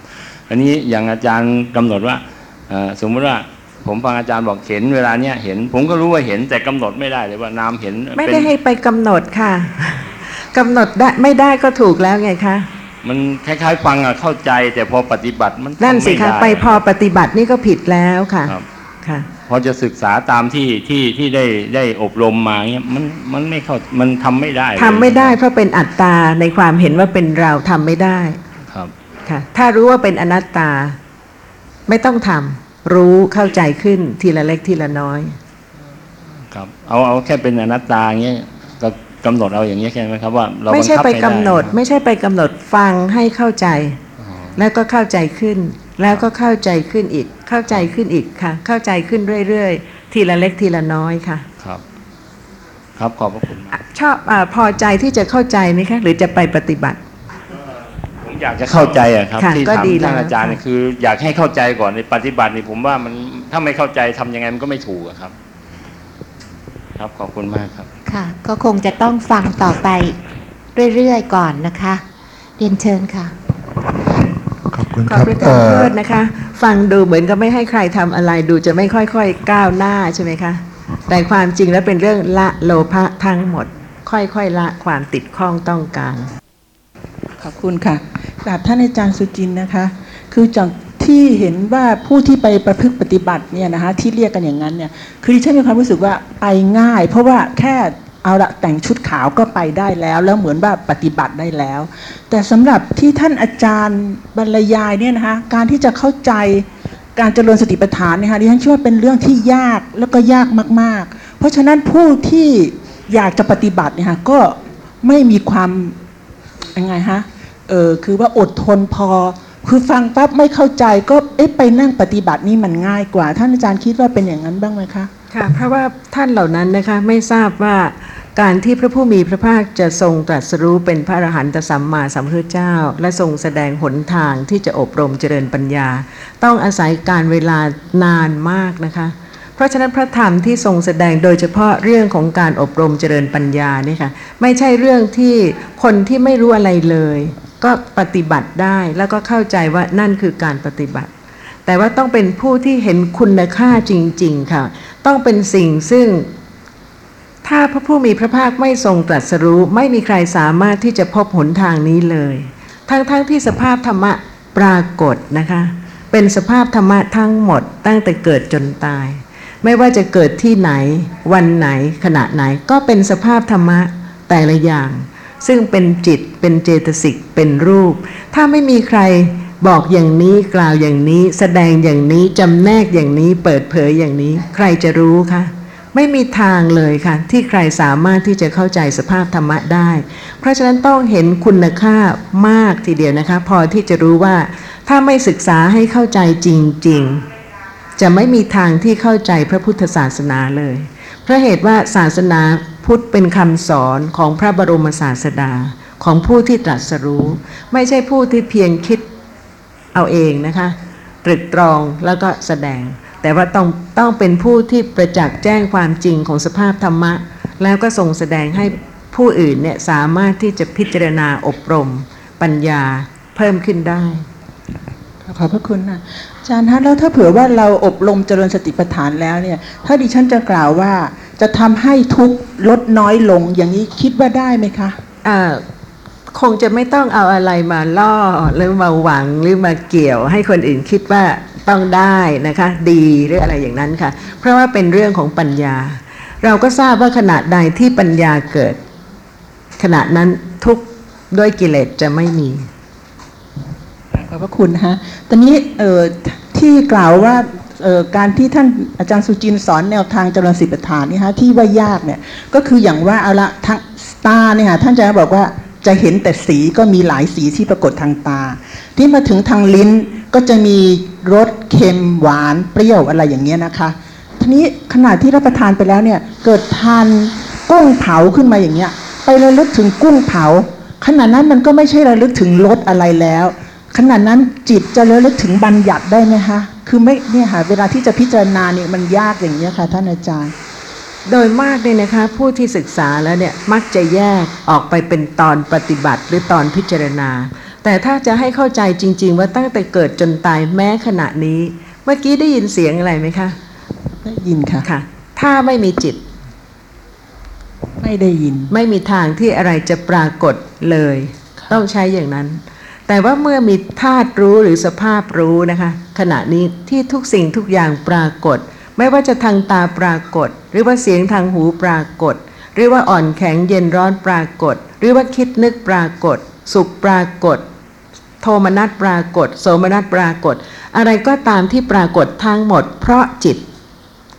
[0.49, 2.15] อันนี้อย่างอาจารย์กำหนดว่า
[2.69, 3.37] เอ่อสมมุติว่า
[3.87, 9.53] ผมฟังอาจารย์บอกเห็นเวลาเนี้ยเห็น ผมก็รู้ว่าเห็นแต่กำหนดไม่ได้เลยว่านามเห็น ไม่เป็นได้ให้ไปกำหนดค่ะ
[10.57, 12.55] กำหนดได้ไม่ได้ก็ถูกแล้วไงคะ
[13.07, 18.63] มันคล้ายๆ ฟังอะเข้าใจ แต่พอปฏิบัติมันนั่นสิทำม่คะด้ไปพอปฏิบัตินี่ก็ผิดแล้วค่ะครับ
[19.07, 28.19] ค่ะ พอจะศึกษาตามที่ที่ที่ได้ได้อบรมมาเงี้ยมันมันไม่เข้ามันทำไม่ได้เลยทำไม่ได้เพราะเป็นอัตตาในความเห็นว่าเป็นเราทำไม่ได้
[29.29, 30.69] ครับค่ะ ถ้ารู้ว่าเป็นอนัตตา
[31.89, 35.19] ไม่ต้องทำรู้เข้าใจขึ้นทีละเล็กทีละน้อย
[36.53, 38.37] ครับเอาเอาแค่เป็นอนัตตาเงี้ย
[38.81, 38.87] ก็
[39.25, 43.67] กำหนดเอาอย่างเงี้ยแค่ไหมครับว่าเราไม่ใช่บังคับไปด้กำหนด ไม่ใช่ไปกำหนดฟังให้เข้าใจ
[44.19, 44.27] อ๋อ
[44.59, 45.57] แล้วก็เข้าใจขึ้น
[46.01, 51.79] แล้วก็เข้าใจขึ้นอีก เข้าใจขึ้นอีกค่ะ เข้าใจขึ้นเรื่อยๆ ทีละเล็กทีละน้อยค่ะครับ
[52.99, 57.06] ครับขอบพระคุณมากอะชอบอาพอใจที่จะเข้าใจไหมคะ หรือจะไปปฏิบัติผม
[58.41, 63.13] อยากจะเข้าใจอะครับ ค่ะที่ก็ถามดีท่านแล้วอาจารย์ค่ะเนี่ยคือ อยากให้เข้าใจก่อนในปฏิบัตินี่ผมว่ามัน
[63.51, 65.31] ถ้าไม่เข้าใจทำยังไงมันก็ไม่ถูกอะครับ
[66.97, 69.87] ครับขอบคุณมากครับ ค่ะ ก็คงจะต้องฟังต่อไป
[70.95, 71.93] เรื่อยๆก่อนนะคะ
[72.57, 73.25] เรียนเชิญค่ะ
[74.75, 76.21] ขอบคุณขคอรับประทาเอ่นโทอษนะคะ
[76.63, 80.53] ฟังดูเหมือนกับไม่ให้ใครทำอะไรดูจะไม่ค่อยๆก้าวหน้าใช่ไหมคะ
[81.09, 83.65] แต่ความจริงแล้วเป็นเรื่องละโลภะทั้งหมด
[84.11, 86.15] ค่อยๆละความติดข้องต้องการ
[87.43, 87.95] ขอบคุณค่ะ
[88.47, 89.85] กราบท่านอาจารย์สุจินนะคะ
[90.33, 90.67] คือจาก
[91.05, 94.91] ที่เห็นว่าผู้ที่ไปประพฤติปฏิบัติเนี่ยนะคะที่เรียกกันอย่างนั้นเนี่ย
[95.23, 96.45] คือดิฉันมีความรู้สึกว่าไป
[96.79, 97.75] ง่าย เพราะว่าแค่
[98.23, 101.81] เอาละแต่งชุดขาวก็ไปได้แล้ว แล้วเหมือนว่าปฏิบัติได้แล้ว
[102.29, 104.01] แต่สำหรับที่ท่านอาจารย์
[104.37, 106.31] บรรยายเนี่ยนะคะการที่จะเข้าใจ
[107.19, 110.47] การเจริญสติปัฏฐานเนยคะดิฉันเชื่อว่าเป็นเรื่องที่ยากแล้วก็ยาก
[110.81, 112.49] มาก ๆ เพราะฉะนั้นผู้ที่
[113.13, 114.39] อยากจะปฏิบัติเนี่ยค่ะก็
[115.07, 115.71] ไม่มีความ
[116.77, 117.21] ยังไงฮะ
[117.69, 119.11] เออคือว่าอดทนพอ
[119.67, 125.83] คือฟังปั๊บไม่เข้าใจก็เอ๊ะไปนั่งปฏิบัตินี่มันง่ายกว่า ท่านอาจารย์คิดว่าเป็นอย่างนั้นบ้างไหมคะค่ะเพราะว่า
[126.15, 127.77] ท่านเหล่านั้นนะคะไม่ทราบว่า
[128.41, 135.87] การที่พระผู้มีพระภาคจะทรงตรัสรู้เป็นพระอรหันตสัมมาสัมพุทธเจ้า และทรงแสดงหนทางที่จะอบรมเจริญปัญญา
[136.43, 137.59] ต้องอาศัยการเวลา
[138.03, 139.07] นานมากนะคะ
[139.55, 144.09] เพราะฉะนั้นพระธรรมที่ทรงแสดงโดยเฉพาะเรื่องของการอบรมเจริญปัญญาเนี่ยค่ะ
[144.41, 145.35] ไม่ใช่เรื่องที่
[145.83, 147.19] คนที่ไม่รู้อะไรเลย
[147.63, 151.11] ก็ปฏิบัติได้แล้วก็เข้าใจว่านั่นคือการปฏิบัติ
[151.65, 153.93] แต่ว่าต้องเป็นผู้ที่เห็นคุณค่าจ
[154.23, 154.63] ริง ๆ ค่ะ
[155.05, 156.07] ต้องเป็นสิ่งซึ่ง
[157.47, 162.35] ถ้าพระผู้มีพระภาคไม่ทรงตรัสรู้ ไม่มีใครสามารถที่จะพบหนทางนี้เลย
[162.89, 164.11] ทั้งๆทที่สภาพธรรมะ
[164.57, 165.61] ปรากฏนะคะ
[166.11, 169.07] เป็นสภาพธรรมะทั้งหมด ตั้งแต่เกิดจนตาย
[169.63, 170.71] ไม่ว่าจะเกิดที่ไหน
[171.33, 171.67] วันไหน
[172.03, 173.79] ขณะไหนก็เป็นสภาพธรรมะ
[174.29, 174.89] แต่ละอย่าง
[175.47, 177.93] ซึ่งเป็นจิตเป็นเจตสิกเป็นรูป
[178.35, 178.99] ถ้าไม่มีใคร
[179.67, 185.43] บอกอย่างนี้กล่าวอย่างนี้ แสดงอย่างนี้จำแนกอย่างนี้เปิดเผยอย่างนี้ ใครจะรู้คะ
[185.95, 189.89] ไม่มีทางเลยค่ะ ที่ใครสามารถที่จะเข้าใจสภาพธรรมะได้
[190.39, 191.97] เพราะฉะนั้นต้องเห็นคุณค่า
[192.47, 194.35] มากทีเดียวนะคะ พอที่จะรู้ว่า
[194.87, 196.49] ถ้าไม่ศึกษาให้เข้าใจจ
[196.87, 197.03] ริง
[197.51, 200.75] ๆ จะไม่มีทางที่เข้าใจพระพุทธศาสนาเลย
[201.23, 202.41] เพราะเหตุว่าศาสนา
[202.87, 205.51] พุทธเป็นคำสอนของพระบรมศาสดา
[206.03, 207.25] ของผู้ที่ตรัสรู้
[207.73, 208.99] ไม่ใช่ผู้ที่เพียงคิด
[209.93, 210.67] เอาเองนะคะ
[211.25, 212.81] ตรึกตรองแล้วก็แสดง
[213.21, 213.67] แต่ว่าต้อง
[213.99, 217.13] ต้องเป็นผู้ที่ประจักษ์แจ้งความจริงของสภาพธรรมะ
[217.63, 218.65] แล้วก็ทรงแสดงให้
[219.15, 221.87] ผู้อื่นเนี่ยสามารถที่จะพิจารณาอบรม
[222.41, 222.83] ปัญญา
[223.35, 224.03] เพิ่มขึ้นได้
[225.39, 225.99] ขอบพระคุณนะ
[226.37, 230.93] อาจารย์ฮะแล้วถ้าเผื่อว่าเราอบรมเจริญสติปัฏฐานแล้วเนี่ย ถ้าดิฉันจะกล่าวว่า
[231.41, 232.37] จะทำให้ทุกข์
[232.69, 234.89] ลดน้อยลงอย่างนี้คิดว่าได้ไหมคะ
[235.27, 235.51] อ่า
[236.39, 238.15] คงจะไม่ต้องเอาอะไรมาล่อ
[238.55, 241.23] หรือมาหวังหรือมาเกี่ยว ให้คนอื่นคิดว่า
[241.69, 245.75] ต้องได้นะคะ ดีหรืออะไรอย่างนั้นค่ะ เพราะว่าเป็นเรื่องของปัญญา
[246.43, 248.75] เราก็ทราบว่าขณะใดที่ปัญญาเกิด
[249.83, 250.29] ขณะนั้น
[250.65, 250.83] ทุกข์
[251.37, 252.49] ด้วยกิเลสจะไม่มี
[254.29, 254.95] ขอบพระคุณฮะ
[255.29, 256.01] ตอนนี้เอ่อ
[256.57, 257.66] ที่กล่าวว่าเอ่อ
[258.15, 258.67] การที่ท่าน
[258.99, 262.19] อาจารย์สุจินสอนแนวทางจริญสิบปัฏฐานนี่ฮะที่ว่ายากเนี่ย
[262.53, 263.79] ก็คืออย่างว่าเอาละทาง
[264.27, 265.43] ตาเนี่ยฮะท่านจะบอกว่า
[265.85, 268.41] จะเห็นแต่สีก็มีหลายสีที่ปรากฏทางตา
[268.97, 269.89] ที่มาถึงทางลิ้น
[270.33, 270.77] ก็จะมี
[271.33, 273.89] รสเค็มหวานเปรี้ยวอะไรอย่างเงี้ยนะคะ
[274.39, 274.63] ทีนี้
[274.93, 277.07] ขณะที่รับประทานไปแล้วเนี่ยเกิดทาน
[277.69, 278.91] กุ้งเผาขึ้นมาอย่างเงี้ย
[279.25, 280.45] ไประลึกถึงกุ้งเผา
[281.05, 283.45] ขณะนั้นมันก็ไม่ใช่ระลึกถึงรสอะไรแล้ว
[283.97, 290.53] ขณะนั้นจิตจะระลึกถึงบัญญัติได้ไหมคะคือไม่เนี่ยค่ะเวลาที่จะพิจารณาเนี่ยมันยากอย่างนี้ยค่ะท่านอาจารย์
[291.31, 297.29] โดยมากเนี่ยนะคะผู้ที่ศึกษาแล้วเนี่ยมักจะแยกออกไปเป็นตอนปฏิบัติหรือตอนพิจารณา
[297.83, 301.59] แต่ถ้าจะให้เข้าใจจริง ๆ ว่าตั้งแต่เกิดจนตายแม้ขณะนี้
[302.03, 303.49] เมื่อกี้ได้ยินเสียงอะไรไหมคะ
[304.25, 304.99] ได้ยินค่ะค่ะ
[305.41, 306.15] ถ้าไม่มีจิต
[308.01, 310.55] ไม่ได้ยิน ไม่มีทางที่อะไรจะปรากฏ
[310.91, 311.17] เลย
[311.71, 312.47] ต้องใช้อย่างนั้น
[313.07, 318.57] แต่ว่าเมื่อมีธาตุรู้หรือสภาพรู้นะคะ ขณะนี้ที่ทุกสิ่งทุกอย่างปรากฏ
[318.97, 322.35] ไม่ว่าจะทางตาปรากฏ หรือว่าเสียงทางหูปรากฏ
[322.75, 326.37] หรือว่าอ่อนแข็งเย็นร้อนปรากฏ หรือว่าคิดนึกปรากฏ
[326.73, 327.57] สุขปรากฏ
[328.41, 330.55] โทมนัสปรากฏ โสมนัสปรากฏ
[330.97, 333.57] อะไรก็ตามที่ปรากฏทั้งหมด เพราะจิต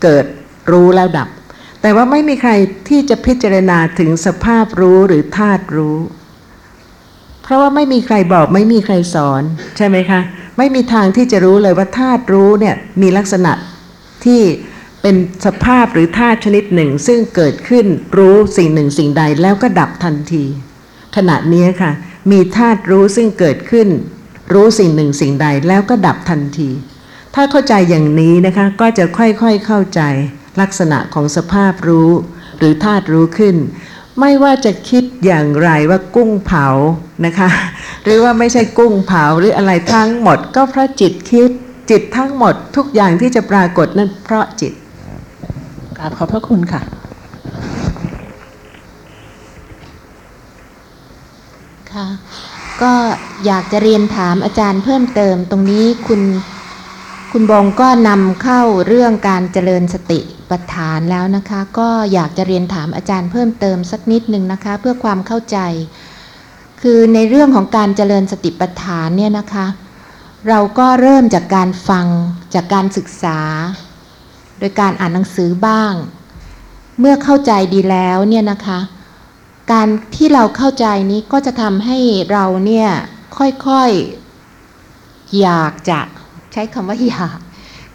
[0.03, 0.25] เกิด
[0.71, 1.29] รู้แล้วดับ
[1.83, 2.53] แต่ว่าไม่มีใคร
[2.89, 5.99] ที่จะพิจารณาถึงสภาพรู้หรือธาตุรู้
[7.49, 9.43] เพราะว่าไม่มีใครบอกไม่มีใครสอน
[9.77, 10.21] ใช่ไหมคะ
[10.59, 13.53] ไม่มีทางที่จะรู้เลยว่าธาตุรู้เนี่ยมีลักษณะ
[14.25, 14.43] ที่
[15.03, 17.87] เป็นสภาพหรือธาตุชนิดหนึ่ง ซึ่งเกิดขึ้น
[18.19, 20.45] รู้สิ่งหนึ่งสิ่งใดแล้วก็ดับทันที
[21.17, 21.93] ขณะนี้ค่ะ
[22.31, 23.89] มีธาตุรู้ซึ่งเกิดขึ้น
[24.53, 26.71] รู้สิ่งหนึ่งสิ่งใดแล้วก็ดับทันที
[27.35, 30.01] ถ้าเข้าใจอย่างนี้นะคะก็จะค่อยๆเข้าใจ
[30.61, 32.11] ลักษณะของสภาพรู้
[32.59, 33.57] หรือธาตุรู้ขึ้น
[34.21, 36.67] ไม่ว่าจะคิดอย่างไรว่ากุ้งเผา
[37.27, 37.51] นะคะ
[38.05, 41.51] หรือว่าไม่ใช่กุ้งเผาหรืออะไรทั้งหมด ก็เพราะจิตคิด
[41.91, 44.73] จิตทั้งหมดทุกอย่างที่จะปรากฏนั่นเพราะจิต
[45.99, 46.83] กราบขอบพระคุณค่ะ
[51.93, 52.07] ค่ะ
[52.83, 52.93] ก็
[53.47, 56.21] อยากจะเรียนถามอาจารย์เพิ่มเติมตรงนี้คุณ
[57.33, 65.59] คุณบงก็นำเข้าเรื่องการเจริญสติปัฏฐานแล้วนะคะ ก็อยากจะเรียนถามอาจารย์เพิ่มเติมสักนิดหนึ่งนะคะ เพื่อความเข้าใจ
[66.81, 69.67] คือในเรื่องของการเจริญสติปัฏฐานเนี่ยนะคะ
[70.49, 72.07] เราก็เริ่มจากการฟัง
[72.55, 73.39] จากการศึกษา
[74.59, 75.93] โดยการอ่านหนังสือบ้าง
[77.01, 78.81] เมื่อเข้าใจดีแล้วเนี่ยนะคะ
[79.73, 81.99] การที่เราเข้าใจนี้ก็จะทำให้
[82.33, 82.89] เราเนี่ย
[83.39, 86.01] ค่อยๆอยากจะ
[86.59, 87.39] ช้คำว่าอยาก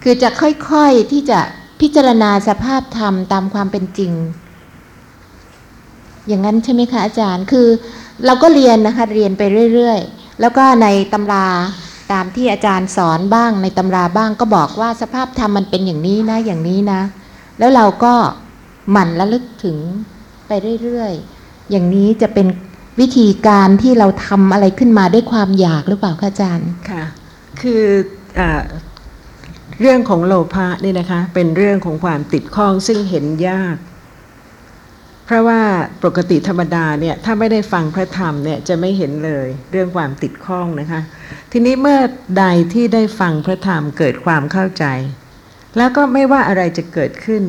[0.04, 1.39] คือจะค่อยๆที่จะ
[1.82, 4.12] พิจารณาสภาพธรรมตามความเป็นจริง
[6.28, 7.67] อย่างนั้นใช่ไหมคะอาจารย์คือ
[8.26, 11.47] เราก็เรียนนะคะเรียนไปเรื่อยๆ แล้วก็ในตำรา
[12.12, 17.02] ตามที่อาจารย์สอนบ้างในตำราบ้างก็บอกว่าสภาพธรรมมันเป็นอย่างนี้นะอย่างนี้นะ
[17.60, 18.13] แล้วเราก็
[18.91, 19.78] หมั่นระลึกถึง
[20.47, 22.47] ไปเรื่อยๆ อย่างนี้จะเป็น
[22.99, 27.04] วิธีการที่เราทำอะไรขึ้นมาด้วยความอยากหรือเปล่าคะอาจารย์ค่ะ
[27.62, 27.84] คือ
[29.82, 33.78] เรื่องของโลภะนี่นะคะ เป็นเรื่องของความติดข้องซึ่งเห็นยาก
[35.26, 35.62] เพราะว่า
[36.04, 41.02] ปกติธรรมดาเนี่ยถ้าไม่ได้ฟังพระธรรมเนี่ยจะไม่เห็นเลยเรื่องความติดข้องนะคะ
[41.52, 42.00] ทีนี้เมื่อ
[42.39, 44.86] ใดที่ได้ฟังพระธรรมเกิดความเข้าใจ
[45.78, 47.43] แล้วก็ไม่ว่าอะไรจะเกิดขึ้น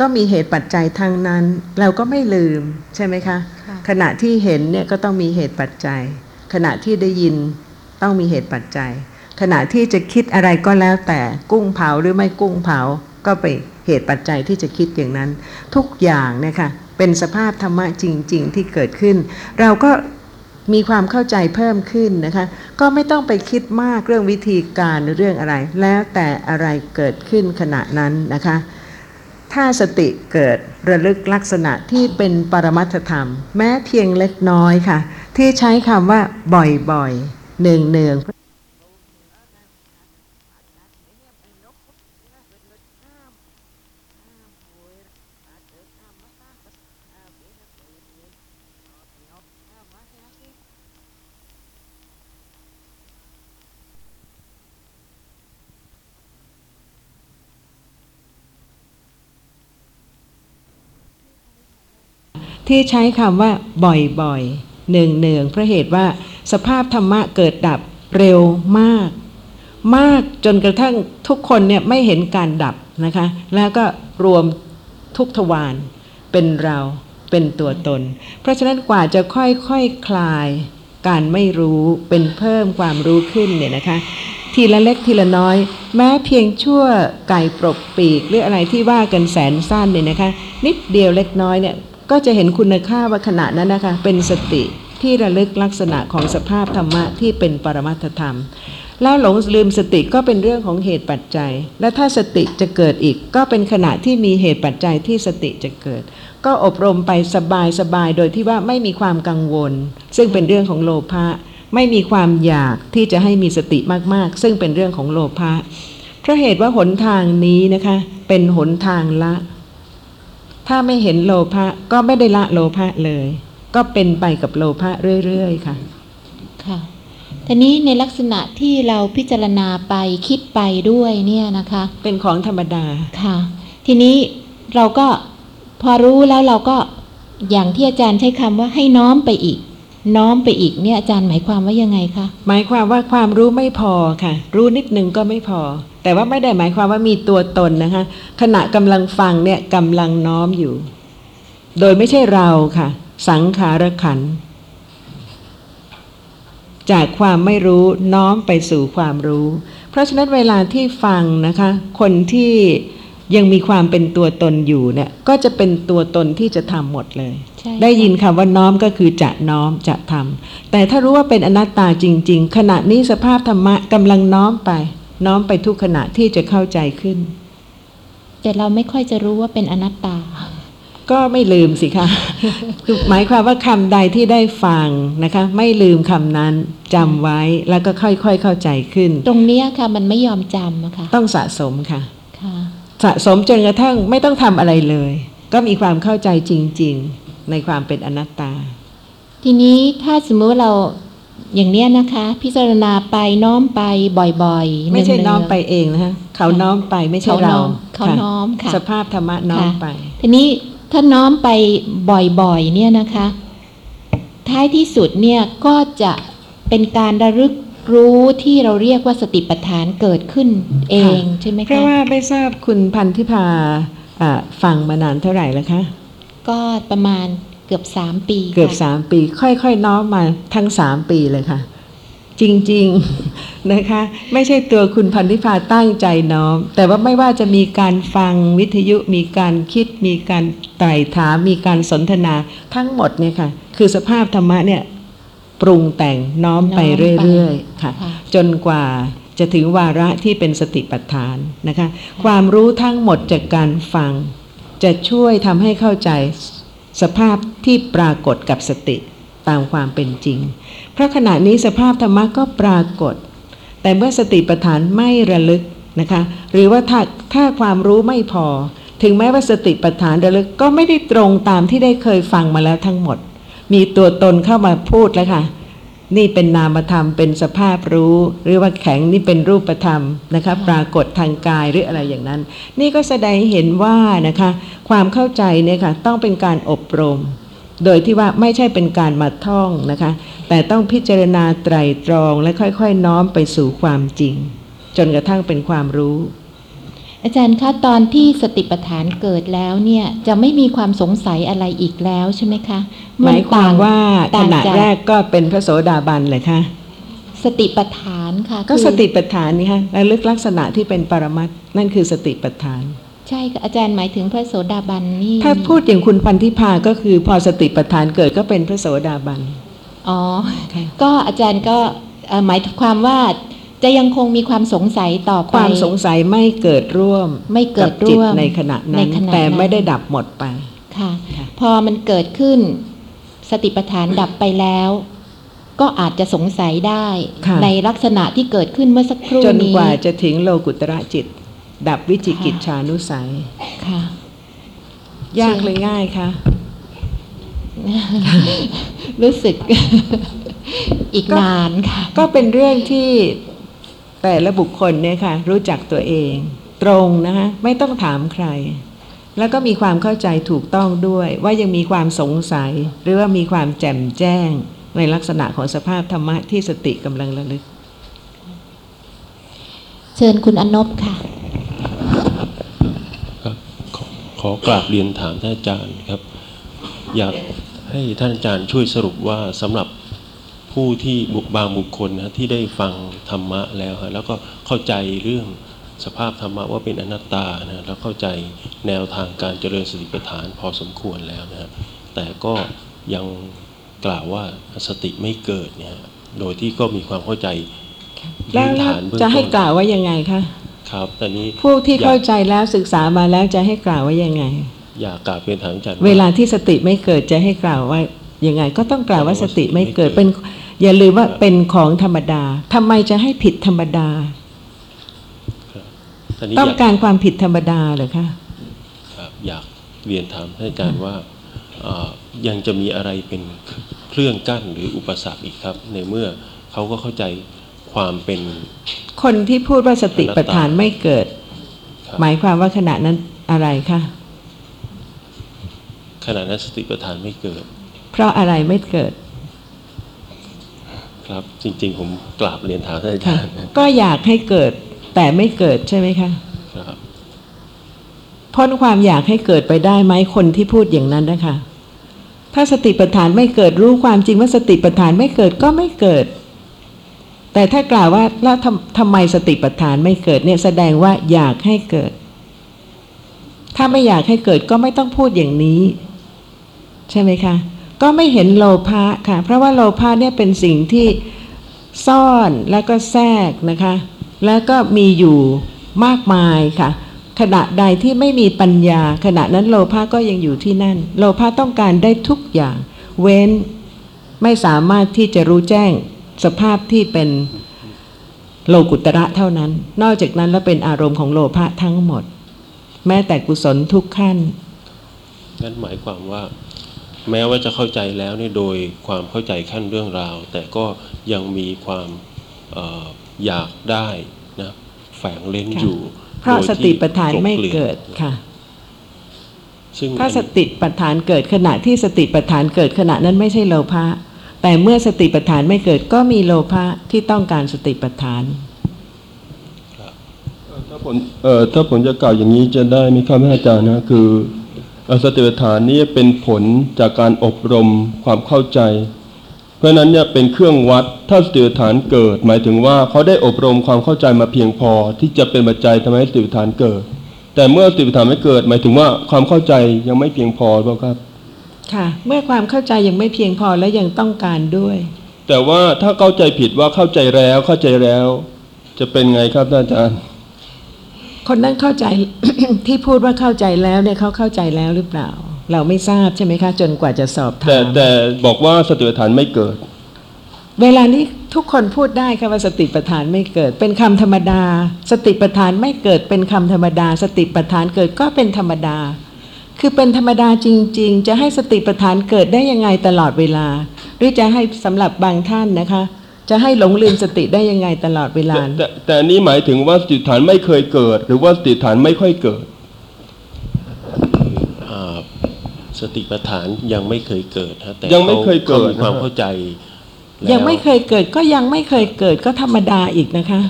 [0.00, 1.44] ก็มีเหตุปัจจัยทางนั้น
[1.80, 2.62] เราก็ไม่ลืม
[2.96, 6.02] ใช่ไหมคะค่ะขณะที่เห็นเนี่ยก็ต้องมีเหตุปัจจัย
[6.54, 7.34] ขณะที่ได้ยิน
[8.02, 8.92] ต้องมีเหตุปัจจัย
[9.40, 11.20] ขณะที่จะคิดอะไรก็แล้วแต่
[11.52, 12.80] กุ้งเผาหรือไม่กุ้งเผา
[13.26, 13.44] ก็ไป
[13.86, 15.30] เหตุปัจจัยที่จะคิดอย่างนั้น
[15.74, 16.68] ทุกอย่างเนี่ยค่ะ
[16.98, 19.16] เป็นสภาพธรรมะจริง ๆ ที่เกิดขึ้น
[19.60, 19.90] เราก็
[20.72, 22.46] มีความเข้าใจเพิ่มขึ้นนะคะ
[22.80, 28.56] ก็ไม่ต้องไปคิดมากเรื่องวิธีการหรือเรื่องอะไร แล้วแต่อะไรเกิดขึ้นขณะนั้นนะคะ
[29.52, 34.98] ถ้าสติเกิดระลึกลักษณะที่เป็นปรมัตถธรรม แม้เพียงเล็กน้อยค่ะ
[35.36, 36.20] ที่ใช้คำว่า
[36.54, 38.35] บ่อยๆเนืองเนืองๆ
[62.68, 63.50] ที่ใช้คำว่า
[63.84, 66.06] บ่อยๆเนืองๆเพราะเหตุว่า
[66.52, 67.80] สภาพธรรมะเกิดดับ
[68.16, 68.40] เร็ว
[68.78, 69.08] มาก
[69.96, 70.94] มากจนกระทั่ง
[71.28, 72.74] ทุกคนเนี่ยไม่เห็นการดับ
[73.04, 73.84] นะคะ แล้วก็
[74.24, 74.44] รวม
[75.16, 75.74] ทุกทวาร
[76.32, 76.78] เป็นเรา
[77.30, 78.00] เป็นตัวตน
[78.40, 79.70] เพราะฉะนั้นกว่าจะค่อยๆค
[80.06, 80.48] คลาย
[81.08, 83.98] การไม่รู้เป็นเพิ่มความรู้ขึ้นเนี่ยนะคะ
[84.54, 85.56] ทีละเล็กทีละน้อย
[85.96, 86.82] แม้เพียงชั่ว
[87.28, 90.30] ไก่ปรบปีกหรืออะไรที่ว่ากันแสนสั้นเนี่ยนะคะ
[90.66, 91.74] นิดเดียวเล็กน้อยเนี่ย
[92.10, 94.62] ก็จะเห็นคุณค่าว่าขณะนั้นนะคะ เป็นสติ
[95.02, 98.36] ที่ระลึกลักษณะของสภาพธรรมะที่เป็นปรมัตธรรม
[99.02, 106.02] แล้วหลงลืมสติก็เป็นเรื่องของเหตุปัจจัย และถ้าสติจะเกิดอีก ก็เป็นขณะที่มีเหตุปัจจัยที่สติจะเกิด
[106.44, 109.72] ก็อบรมไปสบายสบายโดยที่ว่าไม่มีความกังวล
[110.16, 111.26] ซึ่งเป็นเรื่องของโลภะ
[111.74, 113.78] ไม่มีความอยากที่จะให้มีสติ
[114.14, 115.52] มากๆ ซึ่งเป็นเรื่องของโลภะ
[116.22, 117.96] เพราะเหตุว่าหนทางนี้นะคะ
[118.28, 119.32] เป็นหนทางละ
[120.68, 123.26] ถ้าไม่เห็นโลภะก็ไม่ได้ละโลภะเลย
[123.74, 124.90] ก็เป็นไปกับโลภะ
[125.24, 125.76] เรื่อยๆค่ะ
[126.64, 126.78] ค่ะ
[127.46, 129.94] ทีนี้ในลักษณะที่เราพิจารณาไป
[130.28, 132.84] คิดไปด้วยเนี่ยนะคะ เป็นของธรรมดา
[133.22, 133.36] ค่ะ
[133.86, 134.16] ทีนี้
[134.74, 135.06] เราก็
[135.82, 136.76] พอรู้แล้วเราก็
[137.50, 139.58] อย่างที่อาจารย์ใช้คำว่าให้น้อมไปอีก
[140.16, 145.60] น้อมไปอีกเนี่ยอาจารย์หมายความว่ายังไงคะหมายความว่าความรู้ไม่พอค่ะ รู้นิดนึงก็ไม่พอ
[146.06, 148.04] แต่ว่าไม่ได้หมายความว่ามีตัวตนนะคะ
[148.40, 150.74] ขณะกำลังฟังเนี่ยกำลังน้อมอยู่
[151.80, 152.88] โดยไม่ใช่เราค่ะ
[153.28, 154.30] สังขารขันธ์
[156.90, 159.46] จากความไม่รู้น้อมไปสู่ความรู้
[159.90, 162.52] เพราะฉะนั้นเวลาที่ฟังนะคะ คนที่
[163.36, 174.72] ยังมีความเป็นตัวตนอยู่เนี่ยก็จะเป็นตัวตนที่จะทำหมดเลยใช่ค่ะได้ยินคำว่าน้อมก็คือจะน้อมจะทำแต่ถ้ารู้ว่าเป็นอนัตตาจริง ๆ ขณะนี้สภาพธรรมะกำลังน้อมไป
[175.24, 177.18] น้อมไปทุกขณะที่จะเข้าใจขึ้น
[178.42, 180.18] แต่เราไม่ค่อยจะรู้ว่าเป็นอนัตตา
[181.10, 182.06] ก็ไม่ลืมสิคะ
[182.86, 184.88] คือหมายความว่าคำใดที่ได้ฟัง
[185.24, 186.54] นะคะ ไม่ลืมคำนั้น
[186.94, 192.00] จำไว้แล้วก็ค่อยๆเข้าใจขึ้น ตรงเนี้ยค่ะ มันไม่ยอมจำอะค่ะต้องสะสมค่ะ
[192.40, 192.56] ค่ะ
[193.04, 195.12] สะสมจนกระทั่งไม่ต้องทำอะไรเลย
[195.52, 198.52] ก็มีความเข้าใจจริง ๆ ในความเป็นอนัตตา
[199.44, 200.72] ทีนี้ถ้าสมมติว่าเรา
[201.54, 203.82] อย่างเนี้ยนะคะ พิจารณาไปน้อมไป
[204.44, 209.88] บ่อยๆ ไม่ใช่เงๆน้อมไปเองนะคะเขาน้อมไปไม่ใช่เขาน้เราอมเขาค่ะน้อมค่ะสภาพธรรมะน้อมค่ะไป
[210.20, 210.46] ทีนี้
[210.92, 211.48] ถ้าน้อมไป
[212.40, 213.26] บ่อยๆ เนี่ยนะคะ
[214.48, 216.12] ท้ายที่สุดเนี่ยก็จะ
[216.68, 217.52] เป็นการระลึก
[217.92, 220.48] รู้ที่เราเรียกว่าสติปัฏฐานเกิดขึ้น
[220.90, 223.44] เองใช่ไหมเพราะคะว่าไม่ทราบคุณพันธิพา
[224.20, 225.82] อ่าฟังมานานเท่าไหร่แล้วคะ
[226.48, 226.58] ก็
[226.90, 227.26] ประมาณ
[227.66, 230.22] เกือบสามปีเกือบค่ะสามปี ค่อยๆน้อมมา
[230.54, 231.60] ทั้งสามปีเลยค่ะ
[232.40, 234.02] จริงๆนะคะ
[234.32, 240.44] ไม่ใช่ตัวคุณพันธิพาตั้งใจน้อม แต่ว่าไม่ว่าจะมีการฟังวิทยุมีการคิด มีการ
[240.78, 242.34] ไต่ถามมีการสนทนา
[242.74, 244.82] ทั้งหมดเนี่ยค่ะ คือสภาพธรรมะเนี่ย
[245.62, 246.80] ปรุงแต่งน้อมไป
[247.22, 248.84] เรื่อยๆค่ะค่ะจนกว่า
[249.38, 251.36] จะถึงวาระที่เป็นสติปัฏฐาน
[251.68, 251.88] นะคะ
[252.24, 254.12] ความรู้ทั้งหมดจากการฟัง
[254.82, 256.10] จะช่วยทำให้เข้าใจ
[257.00, 258.96] สภาพที่ปรากฏกับสติ
[259.48, 260.38] ตามความเป็นจริง
[260.92, 263.14] เพราะขณะนี้สภาพธรรมะก็ปรากฏ
[263.82, 265.62] แต่เมื่อสติปัฏฐานไม่ระลึก
[266.00, 266.22] นะคะ
[266.52, 267.00] หรือว่าถ้า
[267.34, 268.46] ถ้าความรู้ไม่พอ
[269.02, 273.18] ถึงแม้ว่าสติปัฏฐานระลึกก็ไม่ได้ตรงตามที่ได้เคยฟังมาแล้วทั้งหมด
[273.72, 275.42] มีตัวตนเข้ามาพูดแล้วค่ะ
[276.16, 280.02] นี่เป็นนามธรรมเป็นสภาพรู้ หรือว่าแข็งนี่เป็นรูปธรรม
[280.34, 282.40] นะคะปรากฏทางกายหรืออะไรอย่างนั้น
[282.80, 283.96] นี่ก็แสดงเห็นว่า
[284.28, 284.50] นะคะ
[284.88, 287.18] ความเข้าใจเนี่ยค่ะต้องเป็นการอบรม
[287.84, 290.10] โดยที่ว่าไม่ใช่เป็นการมาท่องนะคะ
[290.48, 291.76] แต่ต้องพิจารณาไตร
[292.06, 294.34] ตรองและค่อยๆ น้อมไปสู่ความจริง
[294.96, 296.16] จนกระทั่งเป็นความรู้
[297.24, 302.78] อาจารย์คะตอนที่สติปัฏฐานเกิดแล้วเนี่ยจะไม่มีความสงสัยอะไรอีกแล้วใช่ไหมคะ
[303.22, 303.96] หมายความว่า
[304.34, 306.60] ขต่างณะจากแรกก็เป็นพระโสดาบันเลยค่ะ
[307.44, 312.82] สติปัฏฐานค่ะ ก็คือสติปัฏฐานนี่ค่ะระลึกลักษณะที่เป็นปรมัตถ์นั่นคือสติปัฏฐาน
[313.28, 319.40] ใช่ค่ะอาจารย์หมายถึงพระโสดาบันนี่ถ้าพูดอย่างคุณพันธิพาก็คือพอสติปัฏฐานเกิดก็เป็นพระโสดาบัน
[320.08, 320.20] อ๋อ
[320.74, 321.78] ค่ะก็อาจารย์ก็
[322.28, 323.18] เอ่อหมายความว่า
[323.82, 330.44] จะยังคงมีความสงสัยต่อไป ความสงสัยไม่เกิดร่วม ไม่เกิดบจิตร่วมในขณะในนั้นขณะแต่ไม่นั้นได้ดับหมดไป
[330.96, 332.58] ค่ะค่ะ พอมันเกิดขึ้น
[333.50, 334.90] สติปัฏฐานดับไปแล้ว
[335.80, 337.06] ก็อาจจะสงสัยได้
[337.46, 341.26] ค่ะในลักษณะที่เกิดขึ้นเมื่อสักครู่จนนี้กว่าจะถึงโลกุตระจิต
[341.88, 343.30] ดับวิจิกิจฉานุสัย
[343.86, 344.00] ค่ะ
[345.40, 346.28] ยากเลยง่ายคะ
[349.22, 349.56] รู้สึก
[351.14, 353.08] อีกนานค่ะ ก็เป็นเรื่องที่
[354.28, 356.34] แต่ละบุคคลเนี่ยค่ะรู้จักตัวเอง
[356.82, 358.46] ตรงนะคะไม่ต้องถามใคร
[359.38, 362.72] แล้วก็มีความเข้าใจถูกต้องด้วย ว่ายังมีความสงสัย
[363.02, 364.50] หรือว่ามีความแจ่มแจ้ง
[364.96, 367.62] ในลักษณะของสภาพธรรมะที่สติกำลังระลึก
[370.16, 371.14] เชิญคุณอนบค่ะ
[373.44, 373.56] ครับ
[373.96, 374.04] ขอ
[374.40, 376.20] ขอกราบเรียนถามท่านอาจารย์ครับ
[377.16, 377.34] อยาก
[377.90, 379.88] ให้ท่านอาจารย์ช่วยสรุปว่าสำหรับ
[380.76, 382.92] ผู้ที่บุกบางบุคคลนะที่ได้ฟัง
[383.30, 384.34] ธรรมะแล้วฮะแล้วก็
[384.66, 385.46] เข้าใจเรื่อง
[386.04, 388.26] สภาพธรรมะว่าเป็นอนัตตานะแล้วเข้าใจ
[388.86, 391.70] แนวทางการเจริญสติปัฏฐานพอสมควรแล้วนะฮะ
[392.14, 392.54] แต่ก็
[393.14, 393.24] ยัง
[394.06, 394.44] กล่าวว่า
[394.88, 396.08] สติไม่เกิดเนี่ยฮะ
[396.38, 397.48] โดยที่ก็มีความเข้าใจ
[398.52, 400.40] แล้วพื้นแล้วฐานเบื้องจะให้ต้นกล่าวว่ายังไงคะ
[400.90, 404.44] ครับตอนนี้ผู้ที่อยากเข้าใจแล้วศึกษามาแล้วจะให้กล่าวว่ายังไง
[405.02, 408.00] อยากกราบเรียนถามอาจารย์เวลาที่สติไม่เกิดจะให้กล่าวว่า
[408.46, 410.28] ยังไง ก็ต้องกล่าวว่าสติไม่เกิดไม่เกิดเป็น
[410.82, 412.42] อย่าลืมว่าเป็นของธรรมดา
[412.74, 414.08] ทำไมจะให้ผิดธรรมดา
[416.38, 418.26] ตอนนี้ต้องอยากการความผิดธรรมดาเหรอคะ
[419.16, 419.64] ครับอยาก
[420.06, 421.14] เรียนถามท่านอาจารย์ว่า
[421.82, 422.08] เอ่อ
[422.48, 423.42] ยังจะมีอะไรเป็น
[424.10, 426.26] เครื่องกั้นหรืออุปสรรคอีกครับ ในเมื่อ
[426.72, 427.24] เขาก็เข้าใจ
[427.92, 428.40] ความเป็น
[429.22, 431.26] คนที่พูดว่าสติปัฏฐานไม่เกิด
[432.06, 433.16] ครับหมายความว่าขณะนั้น
[433.50, 434.00] อะไรคะ
[436.26, 437.62] ขณะนั้นสติปัฏฐานไม่เกิด
[438.12, 439.12] เพราะอะไรไม่เกิด
[441.28, 442.08] ครับ จริง ๆ ผม
[442.40, 444.70] กราบเรียนถามท่านอาค่ะจารย์ก็อยากให้เกิด
[445.14, 446.30] แต่ไม่เกิดใช่ไหมคะ
[446.76, 446.96] ครับ
[448.54, 451.54] พ้นความอยากให้เกิดไปได้ไหมคนที่พูดอย่างนั้นนะคะ
[452.54, 456.24] ถ้าสติปัฏฐานไม่เกิดรู้ความจริงว่าสติปัฏฐานไม่เกิดก็ไม่เกิด
[457.52, 462.10] แต่ถ้ากล่าวว่าแล้วทำทำไมสติปัฏฐานไม่เกิดเนี่ยแสดงว่าอยากให้เกิด
[463.76, 465.80] ถ้าไม่อยากให้เกิดก็ไม่ต้องพูดอย่างนี้
[467.10, 467.54] ใช่ไหมคะ
[468.02, 471.06] ก็ไม่เห็นโลภะค่ะ เพราะว่าโลภะเนี่ยเป็นสิ่งที่
[472.06, 473.94] ซ่อนแล้วก็แทรกนะคะ
[474.46, 475.38] แล้วก็มีอยู่
[476.04, 476.90] มากมายค่ะ
[477.40, 482.76] ขณะใดที่ไม่มีปัญญา ขณะนั้นโลภะก็ยังอยู่ที่นั่น โลภะต้องการได้ทุกอย่าง
[483.20, 483.50] เว้น
[484.42, 485.90] ไม่สามารถที่จะรู้แจ้ง
[486.44, 487.28] สภาพที่เป็น
[488.68, 489.70] โลกุตระเท่านั้น
[490.02, 492.22] นอกจากนั้นแล้วเป็นอารมณ์ของโลภะทั้งหมด
[493.06, 494.36] แม้แต่กุศลทุกขั้น
[495.62, 496.42] งั้นหมายความว่า
[497.30, 500.84] แม้ว่าจะเข้าใจแล้วเนี่ยโดยความเข้าใจขั้นเรื่องราว แต่ก็
[501.32, 502.08] ยังมีความ
[502.72, 503.06] เออ
[503.46, 504.08] อยากได้
[504.62, 504.72] นะ
[505.18, 505.98] แฝงเล่นค่ะอยู่
[506.40, 508.32] เพราะโดยสที่ติปัฏฐานไม่กลบกลื่อนเกิดค่ะ
[509.98, 514.06] ซึ่งถ้าอันสติปัฏฐานเกิดขณะที่สติปัฏฐานเกิดขณะนั้นไม่ใช่โลภะ
[514.62, 518.42] แต่เมื่อสติปัฏฐานไม่เกิดก็มีโลภะที่ต้องการสติปัฏฐาน
[520.88, 524.65] ถ้าผมเอ่อถ้าผมจะกล่าวอย่างนี้จะได้ไหมครับท่านอาจารย์นะคือเอ่อ
[525.24, 526.62] สติปัฏฐานนี้เป็นผล
[526.98, 527.88] จากการอบรม
[528.24, 528.80] ความเข้าใจ
[529.78, 537.02] เพราะฉะนั้นเนี่ยเป็นเครื่องวัดถ้าสติปัฏฐานเกิด หมายถึงว่าเขาได้อบรมความเข้าใจมาเพียงพอ ที่จะเป็นปัจจัยทำให้สติปัฏฐานเกิด
[537.54, 539.74] แต่เมื่อสติปัฏฐานไม่เกิด หมายถึงว่าความเข้าใจ
[540.08, 541.16] ยังไม่เพียงพอหรือเปล่าครับ
[541.94, 544.96] ค่ะ เมื่อความเข้าใจยังไม่เพียงพอและยังต้องการด้วย
[545.48, 548.26] แต่ว่าถ้าเข้าใจผิดว่าเข้าใจแล้วเข้าใจแล้ว
[548.98, 550.18] จะเป็นไงครับท่านอาจารย์
[551.48, 552.06] คนนั้นเข้าใจ
[552.86, 555.30] ที่พูดว่าเข้าใจแล้วเนี่ยเขาเข้าใจแล้วหรือเปล่า
[555.72, 558.08] เราไม่ทราบใช่ไหมคะ จนกว่าจะสอบถาแต่มแต่
[558.46, 559.76] บอกว่าสติปัฏฐานไม่เกิด
[560.82, 561.22] เวลานี้
[561.54, 564.62] ทุกคนพูดได้ค่ะว่าสติปัฏฐานไม่เกิด เป็นคำธรรมดา
[565.10, 568.98] สติปัฏฐานไม่เกิดเป็นคำธรรมดา สติปัฏฐานเกิดก็เป็นธรรมดา
[569.80, 573.66] คือเป็นธรรมดาจริง ๆ จะให้สติปัฏฐานเกิดได้ยังไงตลอดเวลา
[574.16, 576.02] หรือจะให้สำหรับบางท่านนะคะ
[576.50, 582.64] จะให้หลงลืมสติได้ยังไงตลอดเวลา แต่แต่แต่อันนี้หมายถึงว่าสติปัฏฐานไม่เคยเกิด หรือว่าสติปัฏฐานไม่ค่อยเกิด
[584.90, 585.16] อ่า
[586.00, 589.44] สติปัฏฐานยังไม่เคยเกิดฮะแต่ยังไม่เคยเกิดขามีความนะฮะเข้าใจ
[590.38, 593.60] แล้วยังไม่เคยเกิดก็ยังไม่เคยเกิดก็ธรรมดาอีกนะคะ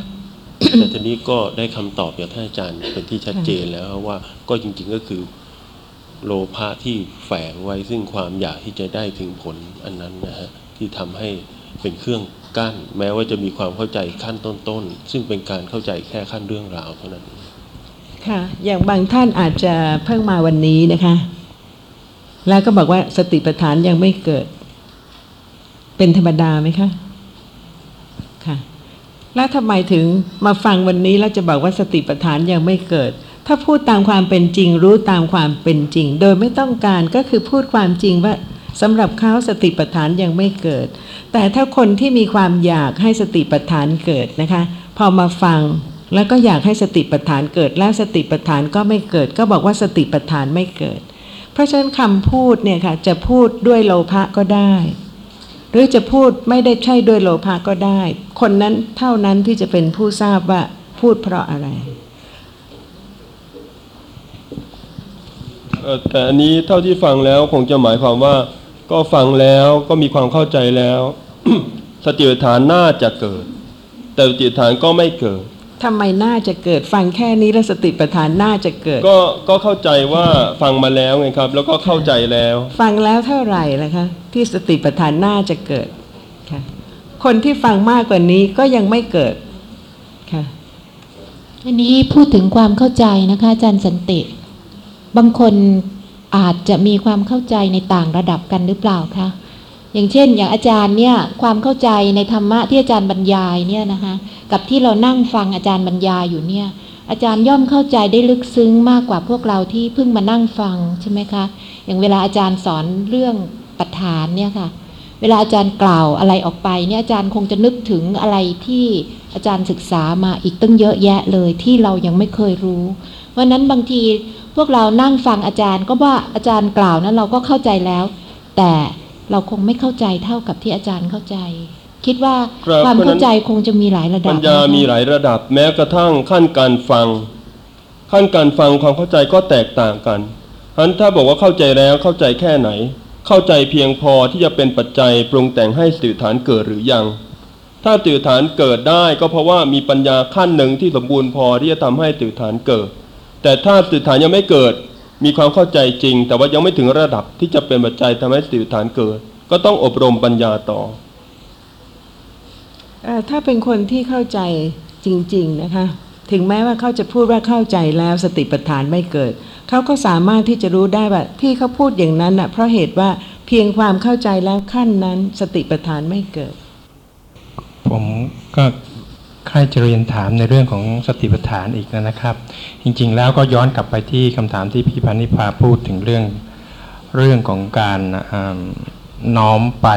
[0.78, 4.16] แต่ทีนี้ก็ได้คำตอบจากท่านอาจารย์เป็นที่ชัดเจนแล้วว่า
[4.48, 5.22] ก็จริง ๆก็คือ
[6.24, 6.96] โลภะที่
[7.26, 11.30] แฝงไว้ซึ่งความอยากที่จะได้ถึงผลอันนั้นนะฮะที่ทำให้
[11.80, 12.22] เป็นเครื่อง
[12.58, 17.24] กั้น แม้ว่าจะมีความเข้าใจขั้นต้นๆ ซึ่งเป็นการเข้าใจแค่ขั้นเรื่องราวเท่านั้น
[18.26, 21.14] ค่ะ อย่างบางท่านอาจจะเพิ่งมาวันนี้นะคะ
[22.48, 24.46] แล้วก็บอกว่าสติปัฏฐานยังไม่เกิด
[25.96, 26.88] เป็นธรรมดาไหมคะ
[28.46, 28.56] ค่ะ
[29.34, 30.04] แล้วทำไมถึง
[30.46, 33.10] มาฟังวันนี้แล้วจะบอกว่าสติปัฏฐานยังไม่เกิด
[33.46, 38.34] ถ้าพูดตามความเป็นจริงรู้ตามความเป็นจริง โดยไม่ต้องการก็คือพูดความจริงว่า
[38.80, 40.88] สำหรับเขาสติปัฏฐานยังไม่เกิด
[41.32, 44.62] แต่ถ้าคนที่มีความอยากให้สติปัฏฐานเกิดนะคะ
[44.98, 45.60] พอมาฟัง
[46.14, 51.00] แล้วก็อยากให้สติปัฏฐานเกิด แล้วสติปัฏฐานก็ไม่เกิด ก็บอกว่าสติปัฏฐานไม่เกิด
[51.52, 54.74] เพราะฉะนั้นคำพูดเนี่ยค่ะจะพูดด้วยโลภะก็ได้
[55.70, 58.00] หรือจะพูดไม่ได้ใช่ด้วยโลภะก็ได้
[58.40, 60.62] คนนั้นเท่านั้นที่จะเป็นผู้ทราบว่า
[61.00, 61.68] พูดเพราะอะไร
[65.82, 68.34] เออแต่อันนี้เท่าที่ฟังแล้วคงจะหมายความว่า
[68.90, 71.00] ก็ฟังแล้วก็มีความเข้าใจแล้ว
[72.06, 73.44] สติปัฏฐานน่าจะเกิด
[74.14, 75.42] แต่สติปัฏฐานก็ไม่เกิด
[75.84, 79.18] ทำไมน่าจะเกิดฟังแค่นี้แล้วสติปัฏฐานน่าจะเกิด ก็
[79.48, 80.26] ก็เข้าใจว่า
[80.62, 85.88] ฟังมาแล้วไงครับ แล้วก็เข้าใจแล้ว ฟังแล้วเท่าไหร่ล่ะคะ ที่สติปัฏฐานน่าจะเกิด
[86.50, 86.60] ค่ะ
[87.24, 89.34] คนที่ฟังมากกว่านี้ก็ยังไม่เกิด
[90.32, 90.42] ค่ะ
[91.64, 94.20] อันนี้พูดถึงความเข้าใจนะคะอาจารย์สันติ
[95.16, 95.54] บางคน
[96.36, 99.28] อาจจะมีความเข้าใจในต่างระดับกันหรือเปล่าคะ
[99.92, 104.14] อย่างเช่น อย่างอาจารย์เนี่ยความเข้าใจในธรรมะที่อาจารย์บรรยายเนี่ยนะคะ
[104.52, 106.66] กับที่เรานั่งฟังอาจารย์บรรยายอยู่เนี่ย
[107.10, 111.44] อาจารย์ย่อมเข้าใจได้ลึกซึ้งมากกว่าพวกเราที่เพิ่งมานั่งฟังใช่ไหมคะ
[111.84, 113.34] อย่างเวลาอาจารย์สอนเรื่อง
[113.78, 114.68] ปัฏฐานเนี่ยค่ะ
[115.20, 118.86] เวลาอาจารย์กล่าวอะไรออกไปเนี่ยอาจารย์คงจะนึกถึงอะไรที่
[119.34, 122.84] อาจารย์ศึกษามาอีกตั้งเยอะแยะเลยที่เรายังไม่เคยรู้
[123.30, 124.02] เพราะฉะนั้นบางที
[124.56, 128.04] พวกเรานั่งฟังอาจารย์ก็ว่าอาจารย์กล่าวนั้นเราก็เข้าใจแล้ว
[128.56, 128.72] แต่
[129.30, 131.36] เราคงไม่เข้าใจเท่ากับที่อาจารย์เข้าใจ
[132.06, 132.36] คิดว่า
[132.66, 137.08] ครับความเพราะฉะนั้นเข้าใจคงจะมีหลายระดับปัญญานะคะมีหลายระดับ แม้กระทั่งขั้นการฟัง
[138.12, 140.20] ขั้นการฟังความเข้าใจก็แตกต่างกัน
[140.74, 142.70] ฉะนั้นถ้าบอกว่าเข้าใจแล้วเข้าใจแค่ไหน
[143.26, 147.04] เข้าใจเพียงพอที่จะเป็นปัจจัยปรุงแต่งให้สติปัฏฐานเกิดหรือยัง
[147.84, 152.88] ถ้าสติปัฏฐานเกิดได้ก็เพราะว่ามีปัญญาขั้นหนึ่งที่สมบูรณ์พอที่จะทำให้สติปัฏฐานเกิด
[153.46, 154.74] แต่ถ้าสติปัฏฐานยังไม่เกิด
[155.24, 159.18] มีความเข้าใจจริง แต่ว่ายังไม่ถึงระดับที่จะเป็นปัจจัยทำให้สติปัฏฐานเกิด
[159.50, 160.80] ก็ต้องอบรมปัญญาต่อ
[163.04, 164.40] เอ่อถ้าเป็นคนที่เข้าใจ
[165.06, 165.86] จริง ๆ นะคะ
[166.32, 169.32] ถึงแม้ว่าเขาจะพูดว่าเข้าใจแล้วสติปัฏฐานไม่เกิด
[169.68, 173.10] เขาก็สามารถที่จะรู้ได้ว่าที่เขาพูดอย่างนั้นน่ะเพราะเหตุว่า
[173.46, 176.54] เพียงความเข้าใจแล้วขั้นนั้น สติปัฏฐานไม่เกิด
[177.88, 178.04] ผม
[178.56, 178.64] ก็
[179.48, 182.36] ใครจะเรียนถามในเรื่องของสติปัฏฐานอีกนะครับ
[182.82, 186.24] จริงๆแล้วก็ย้อนกลับไปที่คำถามที่พี่พันนิพาพูดถึงเรื่อง
[187.16, 188.00] เรื่องของการ
[189.36, 189.88] น้อมไป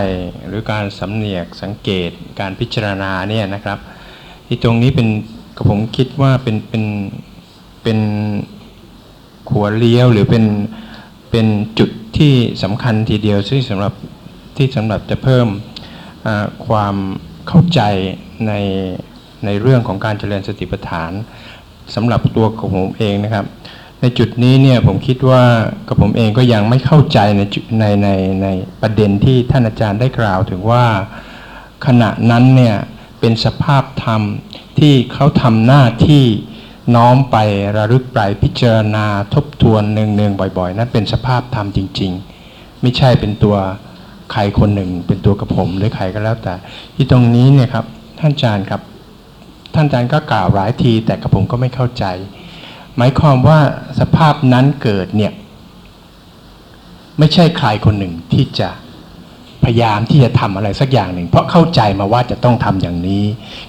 [0.47, 3.79] หรือการสำเนียกสังเกตการพิจารณาเนี่ยนะครับ
[4.47, 5.07] ที่ตรงนี้เป็น
[5.55, 6.83] กับผมคิดว่าเป็นเป็น
[7.83, 7.99] เป็น
[9.49, 10.45] ขัวเลี้ยวหรือเป็น
[11.31, 11.47] เป็น
[11.79, 12.33] จุดที่
[12.63, 13.93] สำคัญทีเดียวซึ่งสำหรับ
[14.57, 15.47] ที่สำหรับจะเพิ่ม
[16.67, 16.95] ความ
[17.47, 17.81] เข้าใจ
[18.47, 18.53] ใน
[19.45, 21.11] ในเรื่องของการเจริญสติปัฏฐาน
[21.95, 23.45] สำหรับตัวของผมเองนะครับ
[24.01, 25.43] ในจุดนี้เนี่ยผมคิดว่า
[25.87, 27.41] กับผมเองก็ยังไม่เข้าใจใน
[27.79, 28.09] ในใน
[28.43, 28.47] ใน
[28.81, 30.85] ประเด็นที่ท่านอาจารย์ได้กล่าวถึงว่า
[31.85, 32.75] ขณะนั้นเนี่ย
[33.19, 34.21] เป็นสภาพธรรม
[34.79, 36.25] ที่เขาทำหน้าที่
[36.95, 37.37] น้อมไป
[37.77, 42.11] ระลึกไปพิจารณาทบทวนเนืองๆบ่อยๆ นั่นเป็นสภาพธรรมจริง
[42.45, 43.55] ๆ ไม่ใช่เป็นตัว
[44.31, 46.55] ใครคนหนึ่ง เป็นตัวกับผมหรือใครก็แล้วแต่
[46.95, 47.85] ที่ตรงนี้เนี่ยครับ
[48.19, 48.81] ท่านอาจารย์ครับ
[49.73, 52.05] ท่านอาจารย์ก็กล่าวหลายที แต่กับผมก็ไม่เข้าใจ
[52.97, 53.59] หมายความว่า
[53.99, 55.33] สภาพนั้นเกิดเนี่ย
[57.19, 58.69] ไม่ใช่ใครคนหนึ่งที่จะ
[59.63, 63.23] พยายามที่จะทำอะไรสักอย่างหนึ่ง เพราะเข้าใจมาว่าจะต้องทำอย่างนี้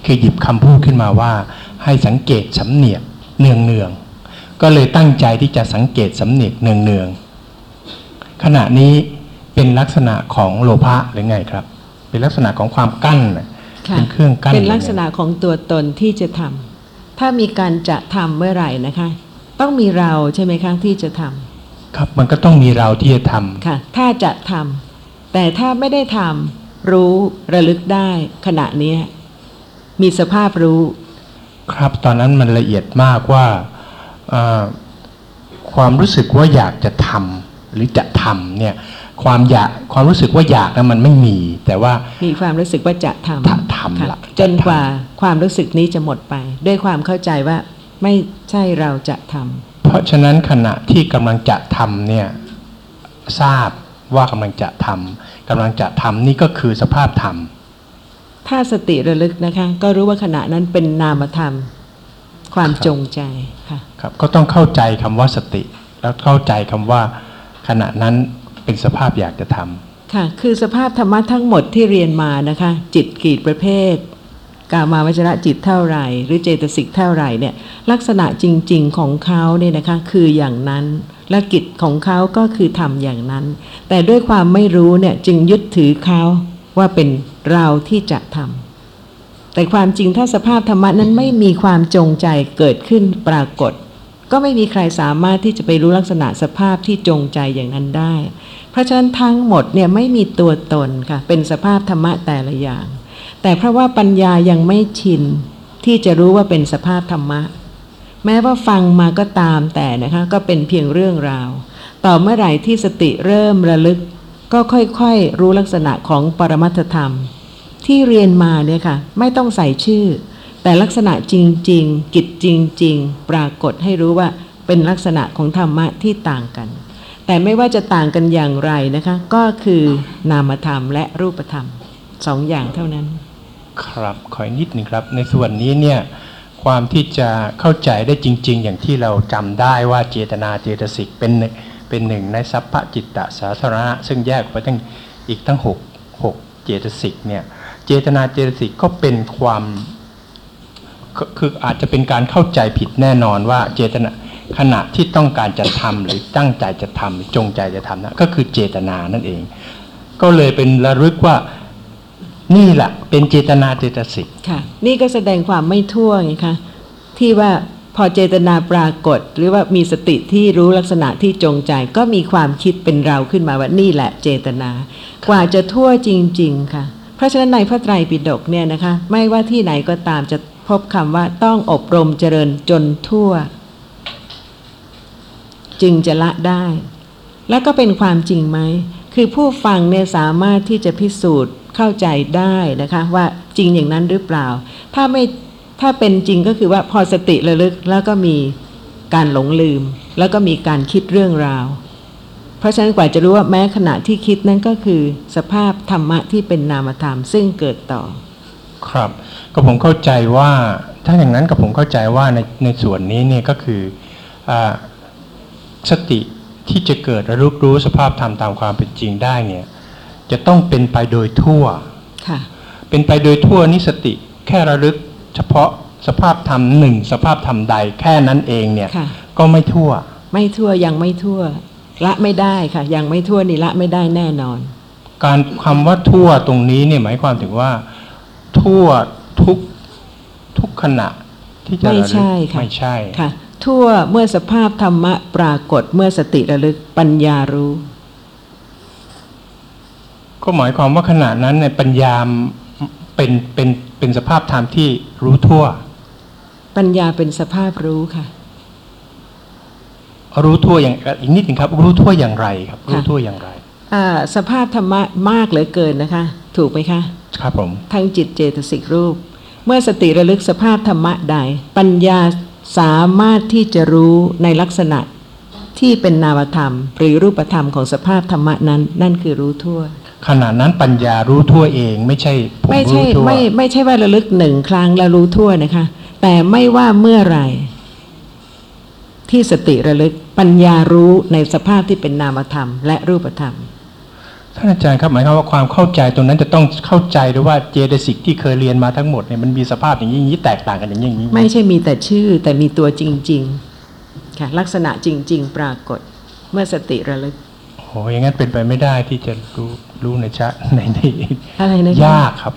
[0.05, 1.31] คือหยิบคำพูดขึ้นมาว่า
[1.83, 3.01] ให้สังเกตสำเนียก
[3.39, 3.89] เนืองเนือง
[4.61, 7.07] ก็เลยตั้งใจที่จะสังเกตสำเนียกเนืองเนือง
[8.43, 8.93] ขณะนี้
[9.55, 11.65] เป็นลักษณะของโลภะหรือไงครับ
[12.09, 13.19] เป็นลักษณะของความกั้น
[13.83, 19.09] เป็นเครื่องกั้นเป็นลักษณะของตัวตนที่จะทำถ้ามีการจะทำเมื่อไหร่นะคะ
[19.59, 21.23] ต้องมีเราใช่ไหมคะที่จะท
[21.97, 27.13] ครับมันก็ต้องมีเราที่จะทำค่ะ ถ้าจะทำแต่ถ้าไม่ได้ทำรู้
[27.53, 28.09] ระลึกได้
[28.45, 28.99] ขณะเนี้ย
[30.01, 30.81] มีสภาพรู้
[31.73, 33.45] ครับตอนนั้นมันละเอียดมากว่า
[34.29, 34.61] เอ่อ
[35.73, 38.75] ความรู้สึกว่าอยากจะทำหรือจะทำเนี่ย
[39.23, 41.93] ความอยากความรู้สึกว่าอยากนะมันไม่มี แต่ว่า
[42.25, 44.81] มีความรู้สึกว่าจะทถ้าทำำค่ะละจนกว่า
[45.21, 46.35] ความรู้สึกนี้จะหมดไป
[46.67, 47.57] ด้วยความเข้าใจว่า
[48.03, 48.13] ไม่
[48.51, 52.27] ใช่เราจะทำเพราะฉะนั้นขณะที่กำลังจะทำเนี่ย
[53.41, 53.69] ทราบ
[54.15, 57.35] ว่ากำลังจะทำกำลังจะทำนี่ก็คือสภาพธรรม
[58.47, 61.53] ถ้าสติระลึกนะคะ ก็รู้ว่าขณะนั้นเป็นนามธรรม
[62.55, 63.21] ความจงใจ
[63.69, 65.61] ค่ะครับก็ต้องเข้าใจคำว่าสติ
[66.01, 67.01] แล้วเข้าใจคำว่า
[67.67, 68.15] ขณะนั้น
[68.65, 73.95] เป็นสภาพอยากจะทำค่ะ คือสภาพธรรมะทั้งหมดที่เรียนมานะคะ จิตกี่ประเภท
[74.71, 77.53] กามาวจระจิตเท่าไหร่ หรือเจตสิกเท่าไหร่เนี่ย
[77.91, 80.85] ลักษณะจริง ๆของเขาเนี่ยนะคะ คืออย่างนั้น
[81.29, 83.45] และกิจของเขาก็คือทำอย่างนั้น
[83.89, 86.21] แต่ด้วยความไม่รู้เนี่ยจึงยึดถือเขา
[86.77, 87.09] ว่าเป็น
[87.51, 93.73] เราที่จะทำแต่ความจริงถ้าสภาพธรรมะนั้นไม่มีความจงใจเกิดขึ้นปรากฏ
[94.31, 98.15] ก็ไม่มีใครสามารถที่จะไปรู้ลักษณะสภาพที่จงใจอย่างนั้นได้
[98.71, 102.85] เพราะฉะนั้นทั้งหมดเนี่ยไม่มีตัวตนค่ะ เป็นสภาพธรรมะแต่ละอย่าง
[103.41, 105.23] แต่เพราะว่าปัญญายังไม่ชิน
[105.85, 107.41] ที่จะรู้ว่าเป็นสภาพธรรมะ
[108.25, 111.49] แม้ว่าฟังมาก็ตามแต่นะคะก็เป็นเพียงเรื่องราว
[112.05, 113.99] ต่อเมื่อไหร่ที่สติเริ่มระลึก
[114.53, 117.11] ก็ค่อยๆรู้ลักษณะของปรมัตธรรม
[117.85, 120.05] ที่เรียนมาเนี่ยค่ะ ไม่ต้องใส่ชื่อ
[120.63, 121.35] แต่ลักษณะจ
[121.69, 122.45] ริง ๆ กิจจ
[122.83, 124.27] ริง ๆ ปรากฏให้รู้ว่า
[124.67, 126.67] เป็นลักษณะของธรรมะที่ต่างกัน
[127.25, 129.83] แต่ไม่ว่าจะต่างกันอย่างไรนะคะ ก็คือ
[130.31, 131.67] นามธรรมและรูปธรรม
[132.25, 133.05] สองอย่างเท่านั้น
[133.83, 135.99] ครับขออีกนิดหนึ่งครับ ในส่วนนี้เนี่ย
[136.63, 141.31] ความที่จะเข้าใจได้จริง ๆ อย่างที่เราจำได้ว่าเจตนาเจตสิกเป็น
[141.89, 144.77] เป็นหนึ่งในสัพพจิตตสาธารณะซึ่งแยกไปตั้ง
[145.29, 145.77] อีกตั้งหก
[146.65, 147.43] เจตสิกเนี่ย
[147.85, 149.63] เจตนาเจตสิกก็เป็นความ
[151.37, 154.09] คืออาจจะเป็นการเข้าใจผิดแน่นอนว่าเจตนา
[154.59, 159.41] ขณะที่ต้องการจะทำหรือตั้งใจจะทำหรือจงใจจะทำนะก็คือเจตนานั่นเอง
[160.21, 161.35] ก็เลยเป็นระลึกว่า
[162.55, 166.55] นี่แหละเป็นเจตนาเจตสิกค่ะ นี่ก็แสดงความไม่ทั่วไงคะ
[167.19, 167.51] ที่ว่า
[167.95, 174.69] พอเจตนาปรากฏ หรือว่ามีสติที่รู้ลักษณะที่จงใจ ก็มีความคิดเป็นเราขึ้นมาว่านี่แหละเจตนา
[175.29, 176.09] กว่าจะทั่วจ
[176.41, 176.83] ริง ๆ ค่ะ
[177.15, 180.37] เพราะฉะนั้นในพระไตรปิฎกเนี่ยนะคะ ไม่ว่าที่ไหนก็ตามจะ
[180.67, 183.31] พบคำว่าต้องอบรมเจริญจนทั่ว
[185.81, 186.63] จึงจะละได้
[187.49, 188.59] แล้วก็เป็นความจริงไหม
[189.15, 192.07] คือผู้ฟังเนี่ยสามารถที่จะพิสูจน์เข้าใจ
[192.37, 193.25] ได้นะคะว่า
[193.57, 194.47] จริงอย่างนั้นหรือเปล่า
[194.95, 195.23] ถ้าไม่
[195.81, 198.37] ถ้าเป็นจริงก็คือว่าพอสติระลึกแล้วก็มี
[199.13, 199.81] การหลงลืม
[200.19, 201.65] แล้วก็มีการคิดเรื่องราว
[202.59, 205.01] เพราะฉะนั้นกว่าจะรู้ว่าแม้ขณะที่คิดนั้นก็คือ
[205.35, 208.01] สภาพธรรมะที่เป็นนามธรรมซึ่งเกิดต่อ
[208.89, 209.09] ครับ
[209.53, 210.51] ก็ผมเข้าใจว่า
[211.05, 213.81] ถ้าอย่างนั้นก็ผมเข้าใจว่าในในส่วนนี้เนี่ยก็คือ
[214.49, 214.71] อา
[215.89, 216.19] สติ
[216.69, 219.65] ที่จะเกิดระลึกรู้สภาพธรรมตามความเป็นจริงได้เนี่ย
[220.31, 221.65] จะต้องเป็นไปโดยทั่ว
[222.27, 222.39] ค่ะ
[222.89, 224.13] เป็นไปโดยทั่วนี่สติ
[224.47, 224.95] แค่ระลึก
[225.35, 225.69] เฉพาะ
[226.07, 229.07] สภาพธรรมหนึ่งสภาพธรรมใดแค่นั้นเองเนี่ยค่ะ
[229.37, 229.91] ก็ไม่ทั่ว
[230.33, 231.41] ไม่ทั่วยังไม่ทั่ว
[232.05, 234.59] ละไม่ได้ค่ะ ยังไม่ทั่วนี่ละไม่ได้แน่นอน
[235.23, 237.71] การคำว่าทั่วตรงนี้เนี่ยหมายความถึงว่า
[238.61, 238.85] ทั่ว
[239.41, 239.57] ทุก
[240.59, 241.07] ทุกขณะ
[241.67, 243.29] ที่จะไม่ระลึกใช่ค่ะไม่ใช่ค่ะ
[243.65, 247.71] ทั่วเมื่อสภาพธรรมะปรากฏเมื่อสติระลึกปัญญารู้
[250.43, 252.13] ก็หมายความว่าขณะนั้นในยปัญญา
[253.15, 254.89] เป็นเป็นเป็นสภาพธรรมที่
[255.23, 255.63] รู้ทั่ว
[256.77, 258.25] ปัญญาเป็นสภาพรู้ค่ะ
[260.43, 263.49] รู้ทั่วอย่างอีกนิดหนึ่งครับ รู้ทั่วอย่างไรครับ รู้ทั่วอย่างไร
[263.93, 264.05] อ่า
[264.35, 266.23] สภาพธรรมะมากเหลือเกินนะคะ
[266.57, 267.01] ถูกไหมคะ
[267.41, 269.15] ครับผมทั้งจิตเจตสิกรูป
[269.65, 271.37] เมื่อสติระลึกสภาพธรรมะใด
[271.77, 272.19] ปัญญา
[272.77, 274.99] สามารถที่จะรู้ในลักษณะ
[275.79, 279.81] ที่เป็นนามธรรม หรือรูปธรรมของสภาพธรรมะนั้น นั่นคือรู้ทั่ว
[280.27, 285.85] ขณะนั้นปัญญารู้ทั่วเองไม่ใช่ผมไม่ใช่รู้ทั่วไม่ไม่ใช่ว่าระลึกหนึ่งครั้งแล้วรู้ทั่วนะคะ
[286.21, 287.47] แต่ไม่ว่าเมื่อไหร่
[289.29, 293.55] ที่สติระลึกปัญญารู้ในสภาพที่เป็นนามธรรม และรูปธรรม
[294.55, 303.43] ท่านอาจารย์ครับหมายความว่าความเข้าใจตรงนั้นจะต้องเข้าใจด้วยว่าเจตสิกที่เคยเรียนมาทั้งหมดเนี่ยมันมีสภาพอย่างนี้อย่างนี้แตกต่างกันอย่างนี้อย่างนี้ไม่ใช่มีแต่ชื่อแต่มีตัวจริง
[303.91, 305.99] ๆ ค่ะ ลักษณะจริง ๆ ปรากฏ
[306.51, 307.35] เมื่อสติระลึก
[307.77, 309.71] โอ้โหอย่างนั้นเป็นไปไม่ได้ที่จะรู้
[310.03, 310.99] รู้ในชะในใน
[311.59, 312.53] อะไรนะคะยากครับ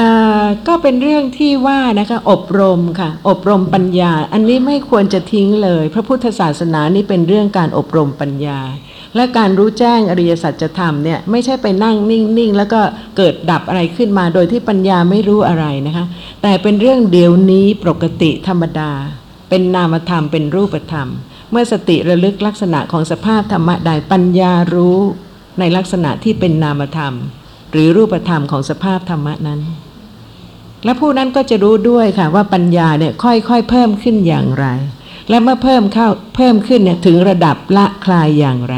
[0.00, 0.12] อ่า
[0.44, 8.60] อก็เป็นเรื่องที่ว่านะคะอบรมค่ะ อบรมปัญญา อันนี้ไม่ควรจะทิ้งเลย พระพุทธศาสนานี่เป็นเรื่องการอบรมปัญญา
[9.16, 12.80] และการรู้แจ้งอริยสัจธรรมเนี่ยไม่ใช่ไปนั่งนิ่งๆ แล้วก็
[13.16, 16.06] เกิดดับอะไรขึ้นมาโดยที่ปัญญาไม่รู้อะไรนะคะ
[16.42, 18.90] แต่เป็นเรื่องเดี๋ยวนี้ปกติธรรมดา
[19.48, 21.08] เป็นนามธรรมเป็นรูปธรรม
[21.50, 24.98] เมื่อสติระลึกลักษณะของสภาพธรรมะใดปัญญารู้
[25.58, 27.14] ในลักษณะที่เป็นนามธรรม
[27.72, 29.60] หรือรูปธรรมของสภาพธรรมะนั้น
[30.84, 34.66] และผู้นั้นก็จะรู้ด้วยค่ะว่าปัญญาเนี่ยค่อยๆเพิ่มขึ้นอย่างไร
[35.30, 38.76] และเมื่อเพิ่มเข้าเพิ่มขึ้นเนี่ยถึงระดับละคลายอย่างไร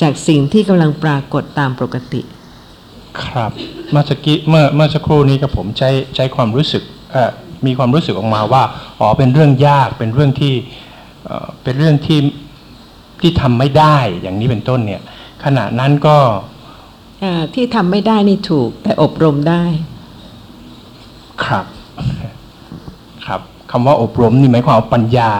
[0.00, 2.22] จากสิ่งที่กำลังปรากฏตามปกติ
[3.24, 3.52] ครับ
[3.90, 6.82] เมื่อสักกี้เมื่อเมื่อสักครู่นี้กับผมใช้ใช้ความรู้สึก
[7.12, 7.30] เอ่อ
[7.66, 8.62] มีความรู้สึกออกมาว่า
[9.00, 10.54] อ๋อเป็นเรื่องยากเป็นเรื่องที่
[11.24, 12.20] เอ่อเป็นเรื่องที่
[13.20, 15.02] ที่ทำไม่ได้อย่างนี้เป็นต้นเนี่ย
[15.44, 16.16] ขณะนั้นก็
[17.22, 19.64] อ่าที่ทำไม่ได้นี่ถูก แต่อบรมได้
[21.44, 21.64] ครับ
[23.26, 23.40] ครับ
[23.70, 25.30] คำว่าอบรมนี่หมายความว่าปัญญา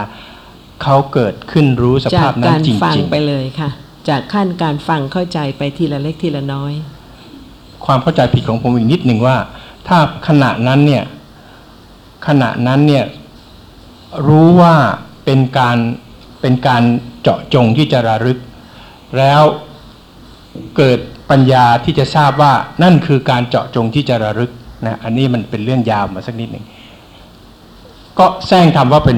[0.83, 3.69] เขาเกิดขึ้นรู้สจาภากพนั้กานรจฟังริงไปเลยค่ะ
[4.09, 6.73] จากขั้นการฟังเข้าใจไปทีละเล็กทีละน้อย
[7.85, 9.37] ความเข้าใจผิดของผมอีกนิดหนึ่งว่า
[9.87, 9.97] ถ้า
[10.27, 11.03] ขณะนั้นเนี่ย
[12.27, 13.05] ขณะนั้นเนี่ย
[14.27, 14.75] รู้ว่า
[15.25, 15.77] เป็นการ
[16.41, 16.83] เป็นการ
[17.21, 18.37] เจาะจงที่จะระลึก
[19.17, 19.41] แล้ว
[20.77, 20.99] เกิด
[21.29, 24.51] ปัญญาที่จะทราบว่านั่นคือการเจาะจงที่จะระลึก
[24.85, 26.65] นะอันนี้มันเป็นเรื่องยาวมาสักนิดหนึ่ง
[28.19, 29.17] ก็แซงทำว่าเป็น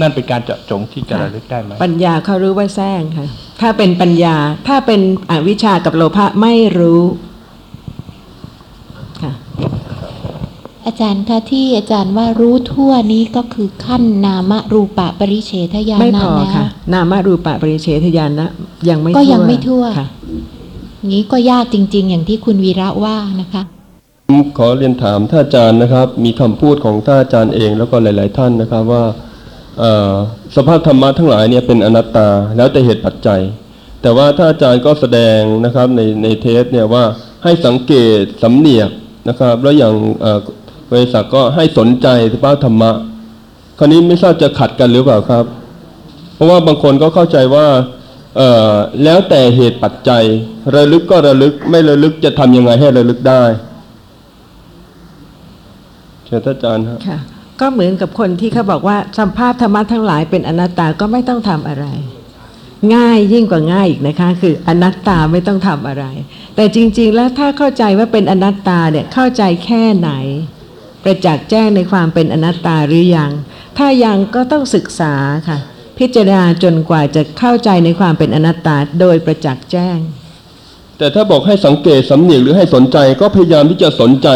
[0.00, 3.26] นั่นเป็นการเจาะจงที่จะระลึกได้ไหมปัญญาเขารู้ว่าแซงค่ะ
[3.60, 4.36] ถ้าเป็นปัญญา
[4.68, 7.02] ถ้าเป็นอวิชชากับโลภะไม่รู้
[9.22, 9.32] ค่ะ
[10.86, 18.48] อาจารย์คะที่อาจารย์ว่ารู้ทั่วนี้ก็คือขั้นนามรูปะปริเฉทญาณไม่นะพอแล้วค่ะ นามารูปะปริเฉทญาณนะ
[18.88, 20.06] ยังไม่ก็ยังไม่ทั่วค่ะ
[21.06, 23.62] งี้ก็ยากจริง ๆ อย่างที่คุณวีระว่านะคะ
[24.28, 29.16] ผมขอเรียนถามท่านอาจารย์นะครับ มีคำพูดของท่านอาจารย์เองแล้วก็หลาย ๆ ท่านนะครับว่าเอ่อ
[30.56, 33.40] สภาพธรรมะทั้งหลายเนี่ยเป็นอนัตตาแล้วแต่เหตุปัจจัย
[34.02, 37.04] แต่ว่าท่านอาจารย์ก็แสดงนะครับในในเทปเนี่ยว่า
[37.44, 38.90] ให้สังเกตสำเนียก
[39.28, 40.38] นะครับ แล้วอย่างเอ่อ
[40.92, 42.90] บริษัทก็ให้สนใจสภาพธรรมะ
[43.78, 45.44] คราวนี้ไม่ทราบจะขัดกันหรือเปล่าครับ
[46.34, 47.66] เพราะว่าบางคนก็เข้าใจว่า
[49.04, 50.24] แล้วแต่เหตุปัจจัย
[50.74, 53.42] ระลึกก็ระลึกไม่ระลึกจะทำยังไงให้ระลึกได้
[56.24, 61.86] เชิญท่านอาจารย์ครับ ก็เหมือนกับคนที่เขาบอกว่าสัมภาพธรรมะทั้งหลายเป็นอนัตตาก็ไม่ต้องทำอะไร
[62.94, 66.04] ง่ายยิ่งกว่าง่ายอีกนะคะ คืออนัตตาไม่ต้องทำอะไร
[66.56, 70.10] แต่จริง ๆ แล้วถ้าเข้าใจว่าเป็นอนัตตาเนี่ยเข้าใจแค่ไหน
[71.04, 73.30] ประจักษ์แจ้งในความเป็นอนัตตาหรือยัง
[73.78, 75.14] ถ้ายังก็ต้องศึกษา
[75.48, 75.58] ค่ะ
[75.98, 79.98] พิจารณาจนกว่าจะเข้าใจในความเป็นอนัตตาโดยประจักษ์แจ้ง
[80.98, 84.28] แต่ถ้าบอกให้สังเกตสำเนียกหรือให้สนใจก็พยายามที่จะสนใจ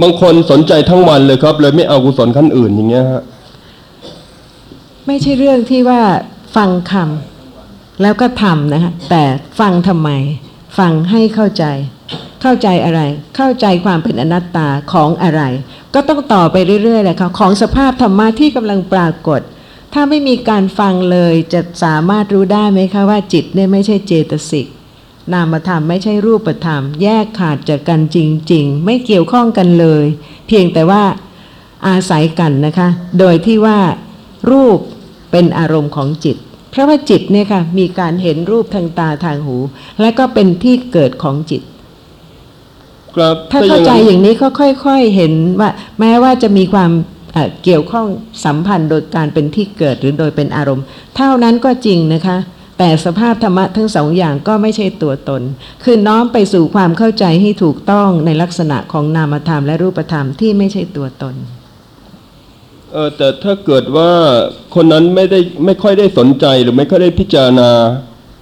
[0.00, 3.22] บางคนสนใจทั้งวันเลยครับ เลยไม่เอากุศลขั้นอื่นอย่างเงี้ยฮะ
[5.06, 6.00] ไม่ใช่เรื่องที่ว่า
[6.56, 9.22] ฟังคำแล้วก็ทำนะคะแต่
[9.60, 10.10] ฟังทำไม
[10.78, 11.64] ฟังให้เข้าใจ
[12.42, 13.00] เข้าใจอะไร
[13.36, 15.42] เข้าใจความเป็นอนัตตาของอะไร
[15.94, 19.40] ก็ต้องต่อไปเรื่อยๆเลยค่ะของสภาพธรรมะที่กำลังปรากฏ
[19.92, 24.66] ถ้าไม่มีการฟังเลยจะสามารถรู้ได้ไหมคะว่าจิตเนี่ยไม่ใช่เจตสิก
[25.32, 28.18] นามธรรมไม่ใช่รูปธรรม แยกขาดจากกันจ
[28.52, 30.04] ริง ๆ ไม่เกี่ยวข้องกันเลย
[30.46, 31.02] เพียงแต่ว่า
[31.88, 33.78] อาศัยกันนะคะ โดยที่ว่า
[34.50, 34.78] รูป
[35.30, 36.36] เป็นอารมณ์ของจิต
[36.70, 39.56] เพราะว่าจิตเนี่ยค่ะ มีการเห็นรูปทางตาทางหู
[40.00, 41.62] และก็เป็นที่เกิดของจิต
[43.14, 45.70] ครับถ้าเข้าใจอย่างนี้ก็ค่อยๆเห็นว่า
[46.00, 46.90] แม้ว่าจะมีความ
[47.32, 48.06] เอ่อเกี่ยวข้อง
[48.44, 50.84] สัมพันธ์โดยการเป็นที่เกิดหรือโดยเป็นอารมณ์
[51.16, 52.36] เท่านั้นก็จริงนะคะ
[52.84, 55.42] แต่สภาพธรรมะทั้งสองอย่างก็ไม่ใช่ตัวตน
[55.84, 61.34] คือน้อมไปสู่ความเข้าใจให้ถูกต้องในลักษณะของนามธรรมและรูปธรรมที่ไม่ใช่ตัวตน
[62.92, 64.10] เออแต่ถ้าเกิดว่า
[64.74, 67.70] คนนั้นไม่ได้ไม่ค่อยได้สนใจหรือไม่ค่อยได้พิจารณา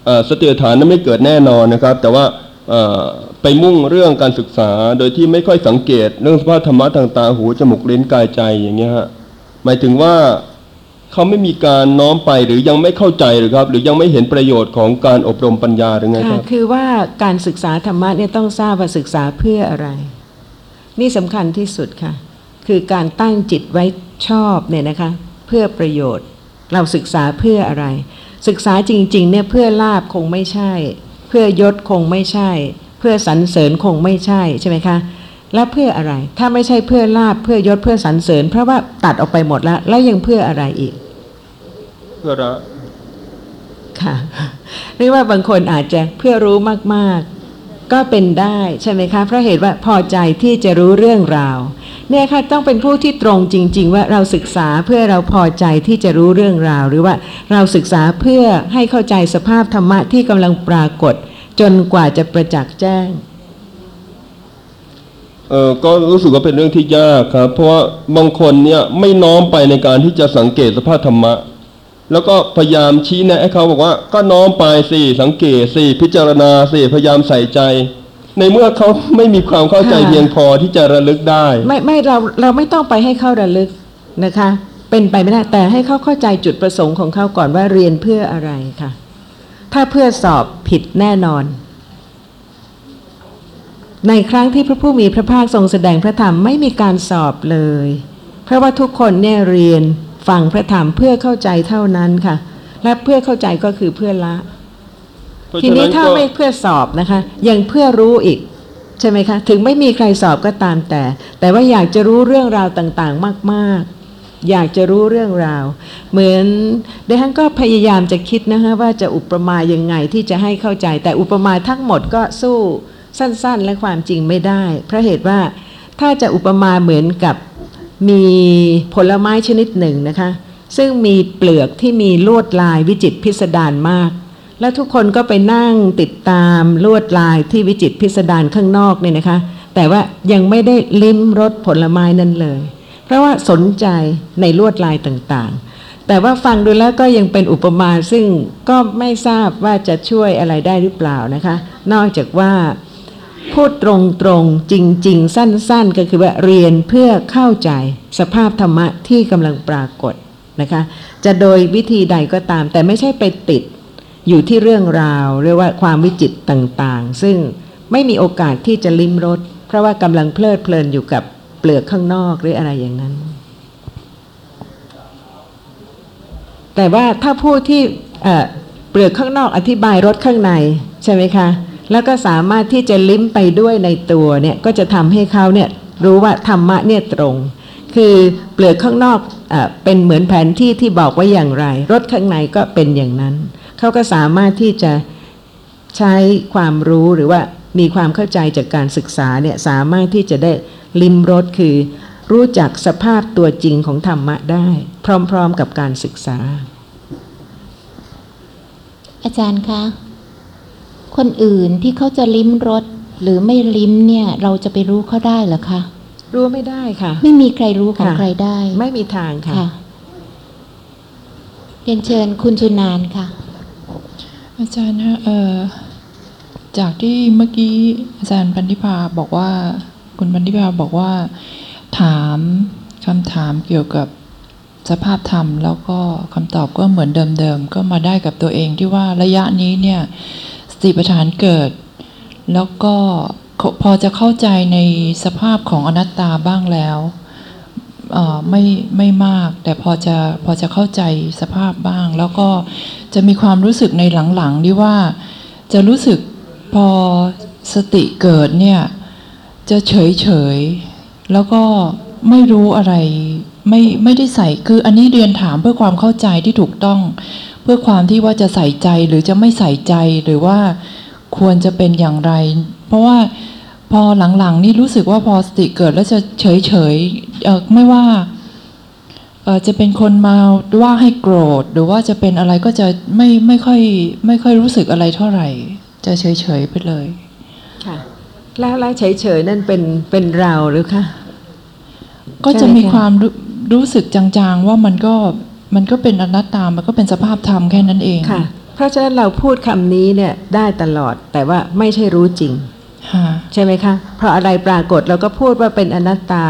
[0.09, 2.24] อ่อสติฐานนั้นไม่เกิดแน่นอนนะครับ แต่ว่า
[2.72, 3.01] อ่อ
[3.43, 9.07] ไปมุ่งเรื่องการศึกษาโดยที่ไม่ค่อยสังเกต เรื่องสภาพธรรมะทางตาหูจมูกลิ้นกายใจอย่างเงี้ยฮะ
[9.64, 10.14] หมายถึงว่า
[11.12, 16.84] เขาไม่มีการน้อมไปหรือยังไม่เข้าใจหรือครับ หรือยังไม่เห็นประโยชน์ของการอบรมปัญญาหรือไงคค่ะรับคือว่า
[17.22, 19.88] การศึกษาธรรมะเนี่ยต้องทราบว่าศึกษาเพื่ออะไร
[21.00, 22.12] นี่สำคัญที่สุดค่ะ
[22.66, 23.84] คือการตั้งจิตไว้
[24.28, 25.11] ชอบเนี่ยนะคะ
[25.46, 26.26] เพื่อประโยชน์
[26.72, 27.86] เราศึกษาเพื่ออะไร
[28.48, 30.72] ศึกษาจริงๆเนี่ยเพื่อลาบคงไม่ใช่
[31.28, 32.50] เพื่อยศคงไม่ใช่
[32.98, 34.96] เพื่อสรรเสริญคงไม่ใช่ใช่ไหมคะ
[35.55, 40.94] แล้วเพื่ออะไร ถ้าไม่ใช่เพื่อลาบเพื่อยศเพื่อสรรเสริญ เพราะว่าตัดออกไปหมดแล้ว แล้วยังเพื่ออะไรอีก
[42.18, 42.53] เพื่อละ
[44.01, 44.16] ค่ะ
[44.96, 46.57] หรือว่าบางคนอาจจะเพื่อรู้
[46.94, 51.59] มากๆ ก็เป็นได้ใช่ไหมคะ เพราะเหตุว่าพอใจที่จะรู้เรื่องราว
[52.11, 57.14] เนี่ยค่ะต้องเป็นผู้ที่ตรงจริง ๆ ว่าเราศึกษาเพื่อเราพอใจที่จะรู้เรื่องราว หรือว่า
[57.53, 58.44] เราศึกษาเพื่อ
[58.74, 61.14] ให้เข้าใจสภาพธรรมะที่กำลังปรากฏ
[61.61, 63.09] จนกว่าจะประจักษ์แจ้ง
[65.51, 67.80] เออก็รู้สึกว่าเป็นเรื่องที่ยากครับ เพราะว่า
[68.16, 71.34] บางคนเนี่ยไม่น้อมไปในการที่จะสังเกตสภาพธรรมะ
[72.12, 77.61] แล้วก็พยายามชี้แนะให้เขาบอกว่า ก็น้อมไปสิสังเกตสิพิจารณาสิพยายามใส่ใจ
[78.38, 83.68] ในเมื่อเขาไม่มีความเข้าใจเพียงพอที่จะระลึกได้ ไม่ไม่เราเราไม่ต้องไปให้เขาระลึก
[84.24, 84.48] นะคะ
[84.90, 88.90] เป็นไปไม่ได้แต่ให้เขาเข้าใจจุดประสงค์ของเขาก่อนว่าเรียนเพื่ออะไรค่ะ
[89.72, 91.44] ถ้าเพื่อสอบผิดแน่นอน
[94.09, 97.88] ในครั้งที่พระผู้มีพระภาคทรงแสดงพระธรรมไม่มีการสอบเลย
[98.44, 99.82] เพราะว่าทุกคนเนี่ยเรียน
[100.28, 102.36] ฟังพระธรรมเพื่อเข้าใจเท่านั้นค่ะ
[102.84, 104.36] และเพื่อเข้าใจก็คือเพื่อละ
[105.48, 108.38] เพราะทีฉะนี้นั้นถ้าก็ไม่เพื่อสอบนะคะ ยังเพื่อรู้อีก
[109.01, 111.03] ใช่ไหมคะ ถึงไม่มีใครสอบก็ตามแต่
[111.40, 115.64] แต่ว่าอยากจะรู้เรื่องราวต่างๆ มากๆ อยากจะรู้เรื่องราว
[116.12, 116.44] เหมือน
[117.07, 122.59] เดฮันก็พยายามจะคิดนะคะว่าจะอุปมายังไงที่จะให้เข้าใจ แต่อุปมาทั้งหมดก็สู้
[123.18, 125.38] สั้นๆ และความจริงไม่ได้ เพราะเหตุว่า
[126.00, 127.36] ถ้าจะอุปมาเหมือนกับ
[128.08, 128.24] มี
[128.94, 130.30] ผลไม้ชนิดหนึ่งนะคะ
[130.76, 134.11] ซึ่งมีเปลือกที่มีลวดลายวิจิตพิสดารมาก
[134.61, 139.38] แล้วทุกคนก็ไปนั่งติดตามลวดลายที่วิจิตพิสดารข้างนอกเนี่ยนะคะ
[139.74, 140.00] แต่ว่า
[140.32, 142.61] ยังไม่ได้ลิ้มรสผลไม้นั้นเลย
[143.04, 143.86] เพราะว่าสนใจ
[144.40, 148.24] ในลวดลายต่างๆ แต่ว่าฟังดูแล้วก็ยังเป็นอุปมาซึ่ง
[148.68, 151.54] ก็ไม่ทราบว่าจะช่วยอะไรได้หรือเปล่านะคะ
[151.92, 152.52] นอกจากว่า
[153.55, 153.84] พูดต
[154.28, 154.74] รงๆ จ
[155.07, 157.70] ริง ๆ สั้นๆ ก็คือว่าเรียนเพื่อเข้าใจ
[158.18, 160.14] สภาพธรรมะที่กำลังปรากฏ
[160.61, 160.82] นะคะ
[161.24, 163.62] จะโดยวิธีใดก็ตาม แต่ไม่ใช่ไปติด
[164.28, 167.36] อยู่ที่เรื่องราว เรียกว่าความวิจิตต่างๆ ซึ่ง
[167.93, 171.22] ไม่มีโอกาสที่จะลิ้มรสเพราะว่ากำลังเพลิดเพลินอยู่กับ
[171.61, 173.14] เปลือกข้างนอกหรืออะไรอย่างนั้น
[176.76, 177.82] แต่ว่าถ้าผู้ที่
[178.91, 180.53] เปลือกข้างนอกอธิบายรสข้างใน
[181.05, 181.49] ใช่ไหมคะ
[181.91, 185.68] แล้วก็สามารถที่จะลิ้มไปด้วยในตัวเนี่ยก็จะทำให้เขาเนี่ย
[186.05, 187.36] รู้ว่าธรรมะเนี่ยตรง
[187.95, 188.14] คือ
[188.55, 189.18] เปลือกข้างนอก
[189.53, 193.34] อเป็นเหมือนแผนที่ที่บอกว่าอย่างไรรถข้างในก็เป็นอย่างนั้น
[193.78, 194.93] เขาก็สามารถที่จะ
[195.97, 196.14] ใช้
[196.55, 197.41] ความรู้หรือว่า
[197.78, 200.53] มีความเข้าใจจากการศึกษาเนี่ยสามารถที่จะได้
[201.01, 201.76] ลิ้มรสคือ
[202.32, 204.66] รู้จักสภาพตัวจริงของธรรมะได้
[205.30, 206.38] พร้อมๆกับการศึกษา
[209.24, 209.82] อาจารย์คะ
[211.16, 212.84] คนอื่นที่เขาจะลิ้มรส
[213.22, 215.80] หรือไม่ลิ้มเนี่ย เราจะไปรู้เขาได้เหรอคะ
[216.34, 219.68] รู้ไม่ได้ค่ะ ไม่มีใครรู้ของค่ะใครได้ ไม่มีทางค่ะค่ะ
[221.82, 223.26] เรียนเชิญคุณชุนานค่ะ
[224.58, 225.54] อาจารย์ฮะเอ่อ
[226.78, 227.74] จากที่เมื่อกี้
[228.18, 229.50] อาจารย์พันธิพาบอกว่า
[230.18, 231.12] คุณพันธิพาบอกว่า
[232.00, 232.38] ถาม
[233.04, 234.06] คำถามเกี่ยวกับ
[234.90, 235.98] สภาพธรรม แล้วก็
[236.34, 240.00] คำตอบก็เหมือนเดิมๆก็มาได้กับตัวเองที่ว่าระยะนี้เนี่ย
[240.59, 241.70] ส ติปัฏฐานเกิด
[242.55, 242.95] แล้วก็
[243.83, 244.78] พอจะเข้าใจใน
[245.24, 246.99] สภาพของอนัตตาบ้างแล้ว
[248.51, 248.62] ไม่
[248.97, 251.03] ไม่มาก แต่พอจะพอจะเข้าใจ
[251.41, 252.49] สภาพบ้าง แล้วก็
[253.14, 254.03] จะมีความรู้สึกใน
[254.37, 254.97] หลังๆที่ว่า
[255.72, 256.18] จะรู้สึก
[256.74, 256.87] พอ
[257.74, 258.81] สติเกิดเนี่ย
[259.70, 260.59] จะเฉยเฉย
[261.33, 261.62] แล้วก็
[262.31, 262.95] ไม่รู้อะไร
[263.68, 267.01] ไม่ไม่ได้ใส่คืออันนี้เรียนถามเพื่อความเข้าใจที่ถูกต้อง
[267.62, 269.94] เพื่อความที่ว่าจะใส่ใจหรือจะไม่ใส่ใจ
[270.24, 270.58] หรือว่า
[271.38, 272.32] ควรจะเป็นอย่างไร
[272.86, 273.16] เพราะว่า
[273.92, 274.02] พอ
[274.38, 278.04] หลังๆ นี่รู้สึกว่าพอสติเกิดแล้วจะเฉยเฉยๆเอ่อไม่ว่า
[279.44, 280.36] เอ่อจะเป็นคนมา
[280.82, 282.86] ว่าให้โกรธ หรือว่าจะเป็นอะไรก็จะ
[283.16, 283.80] ไม่ไม่ค่อย
[284.26, 285.48] ไม่ค่อยรู้สึกอะไรเท่าไหร่
[286.04, 287.06] จะเฉยเฉยๆไปเลย
[287.86, 287.96] ค่ะ
[288.61, 291.04] แล้วแล้วเฉยๆนั่นเป็นเป็นเราหรือคะ
[292.44, 293.32] ก็จะมีใช่ไหมคะความรู้
[293.72, 295.14] รู้สึกจางๆว่ามันก็
[295.75, 298.43] มันก็เป็นอนัตตา มันก็เป็นสภาพธรรมแค่นั้นเองค่ะ
[298.75, 302.53] เพราะฉะนั้นเราพูดคำนี้เนี่ยได้ตลอดแต่ว่าไม่ใช่รู้จริง
[303.12, 306.47] ค่ะใช่ไหมคะ เพราะอะไรปรากฏเราก็พูดว่าเป็นอนัตตา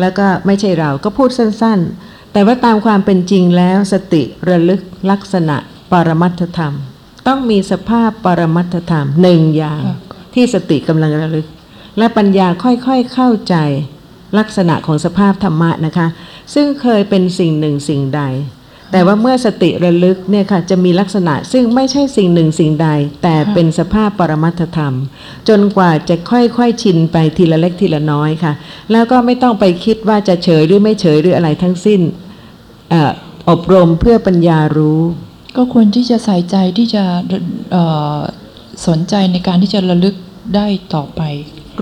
[0.00, 4.80] แล้วก็ไม่ใช่เราก็พูดสั้น ๆ แต่ว่าตามความเป็นจริงแล้วสติระลึก
[5.10, 5.56] ลักษณะ
[5.92, 6.74] ปรมัตถธรรม
[7.26, 9.96] ต้องมีสภาพปรมัตถธรรมหนึ่งอย่างค่ะ
[10.34, 11.46] ที่สติกำลังระลึก
[11.98, 13.56] และปัญญาค่อยๆเข้าใจ
[14.38, 16.06] ลักษณะของสภาพธรรมะนะคะ
[16.54, 18.22] ซึ่งเคยเป็นสิ่งหนึ่งสิ่งใด
[18.92, 22.88] แต่ว่าเมื่อสติระลึกเนี่ยค่ะจะมีลักษณะซึ่งไม่ใช่สิ่งหนึ่งสิ่งใด
[23.22, 24.94] แต่เป็นสภาพปรมัตธรรม
[25.48, 28.52] จนกว่าจะค่อยๆชินไปทีละเล็กทีละน้อยค่ะ
[28.92, 32.00] แล้วก็ไม่ต้องไปคิดว่าจะเฉยหรือไม่เฉยหรืออะไรทั้งสิ้น
[32.92, 32.94] อ
[33.50, 35.00] อบรมเพื่อปัญญารู้
[35.56, 37.04] ก็ควรที่จะใส่ใจที่จะ
[38.86, 40.14] สนใจในการที่จะระลึก
[40.56, 41.22] ได้ต่อไป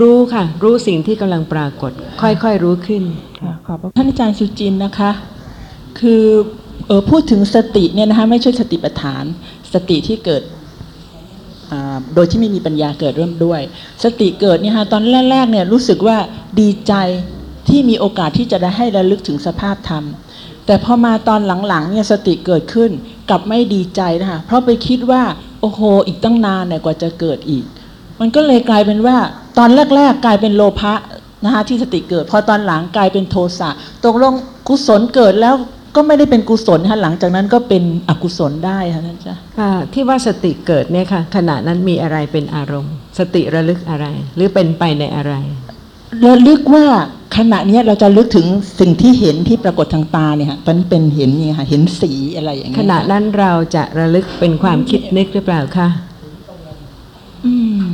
[0.00, 1.92] รู้ค่ะ รู้สิ่งที่กำลังปรากฏ
[2.22, 3.02] ค่อยๆรู้ขึ้น
[3.42, 5.10] ค่ะขอบพระท่านอาจารย์สุจินนะคะ
[6.00, 6.24] คือ
[6.86, 9.24] เออพูดถึงสติเนี่ยนะคะไม่ใช่สติปัฏฐาน
[9.74, 10.42] สติที่เกิด
[12.14, 13.60] โดยที่ไม่มีปัญญาเกิดเริ่มด้วย
[14.04, 16.16] สติเกิดเนี่ยฮะตอนแรกๆเนี่ยรู้สึกว่า
[16.60, 16.94] ดีใจ
[17.68, 20.04] ที่มีโอกาสที่จะได้ให้ระลึกถึงสภาพธรรม
[20.66, 22.90] แต่พอมาตอนหลังๆเนี่ยสติเกิดขึ้น
[23.30, 25.22] กลับไม่ดีใจนะคะเพราะไปคิดว่า
[25.60, 27.64] โอ้โหอีกตั้งนานเนี่ยกว่าจะเกิดอีก
[28.20, 29.16] มันก็เลยกลายเป็นว่า
[29.58, 30.94] ตอนแรก ๆ กลายเป็นโลภะ
[31.44, 33.70] นะคะที่สติเกิด พอตอนหลังกลายเป็นโทสะ
[34.04, 34.34] ตกลง
[34.68, 35.54] กุศลเกิดแล้ว
[35.96, 44.06] ก็ไม่ได้เป็นกุศลค่ะหลังจากนั้นก็เป็นอกุศลได้ค่ะท่านจ้ะค่ะที่ว่าสติเกิดเนี่ยค่ะขณะนั้นมีอะไรเป็นอารมณ์ สติระลึกอะไร
[44.36, 45.34] หรือเป็นไปในอะไร
[46.26, 46.86] ระลึกว่า
[47.36, 48.46] ขณะเนี้ยเราจะลึกถึง
[48.80, 56.07] สิ่งที่เห็นที่ปรากฏทางตาเนี่ยค่ะตอนนี้เป็นเห็นเนี่ยค่ะเห็นสีอะไรอย่างเงี้ยขณะนั้นเราจะระลึกเป็นความคิดนึกหรือเปล่าคะอื
[57.80, 57.84] ม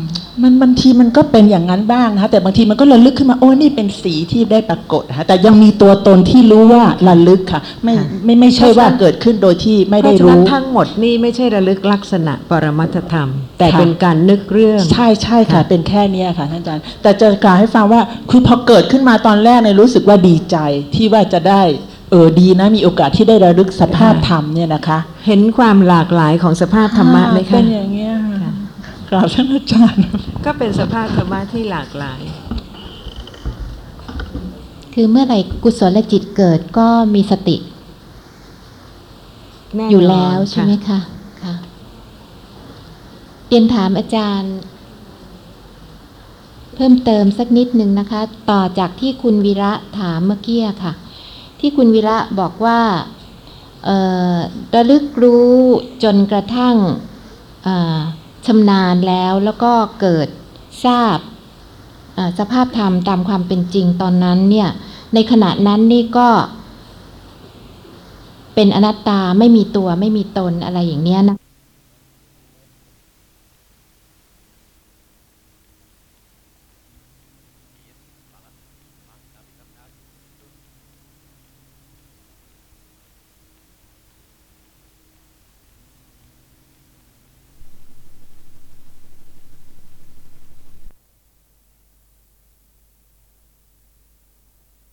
[0.42, 13.28] มันบางทีมันก็เป็นอย่างนั้นบ้างนะคะแต่บางทีมันก็ระลึกขึ้นมาโอ้นี่เป็นสีที่ได้ปรากฏนะคะแต่ยังมีตัวตนที่รู้ว่าระลึกค่ะ ไม่ไม่ไม่ใช่ว่าเกิดขึ้นโดยที่ไม่เพได้ราะฉะนั้นรู้ทั้งหมดนี่ไม่ใช่ระลึกลักษณะปรมัตถธรรม
[13.59, 20.57] แต่ค่ะเป็นการนึกเรื่อง ใช่ใช่ค่ะค่ะเป็นแค่เนี้ยค่ะท่านอาจารย์ แต่จะกล่าวให้ฟังว่าคือพอเกิดขึ้นมาตอนแรกเนี่ยรู้สึกว่าดีใจ
[20.95, 21.62] ที่ว่าจะได้
[22.11, 28.34] เออดีนะมีโอกาสที่ได้ระลึกสภาพธรรมเนี่ยนะคะ เห็นความหลากหลายของสภาพธรรมะไหมเป็คะนอย่างเงี้ยค่ะ
[29.09, 30.05] กราบท่านอาจารย์
[30.46, 32.20] ก็เป็นสภาพธรรมะที่หลากหลาย
[34.94, 37.57] คือเมื่อไหร่กุศลจิตเกิดก็มีสติ
[39.74, 41.00] แน่นนอยู่แล้วใช่ไหมค่ะคะ
[41.42, 41.55] ค่ะ
[43.46, 44.55] เรียนถามอาจารย์
[46.74, 50.92] เพิ่มเติมสักนิดหนึ่งนะคะ ต่อจากที่คุณวีระถามเมื่อกี้อะค่ะ
[51.61, 52.80] ที่คุณวีระบอกว่า
[53.84, 53.98] เอ่
[54.34, 54.36] อ
[54.74, 55.55] ระลึกรู้
[56.05, 56.76] จนกระทั่ง
[57.64, 58.00] เอ่อ
[58.47, 60.28] ชำนาญแล้วแล้วก็เกิด
[60.84, 61.18] ทราบ
[62.38, 64.68] สภาพธรรมตามความเป็นจริงตอนนั้นเนี่ย
[65.14, 66.28] ในขณะนั้นนี่ก็
[68.55, 71.36] เป็นอนัตตาไม่มีตัวไม่มีตนอะไรอย่างเนี้ยนะ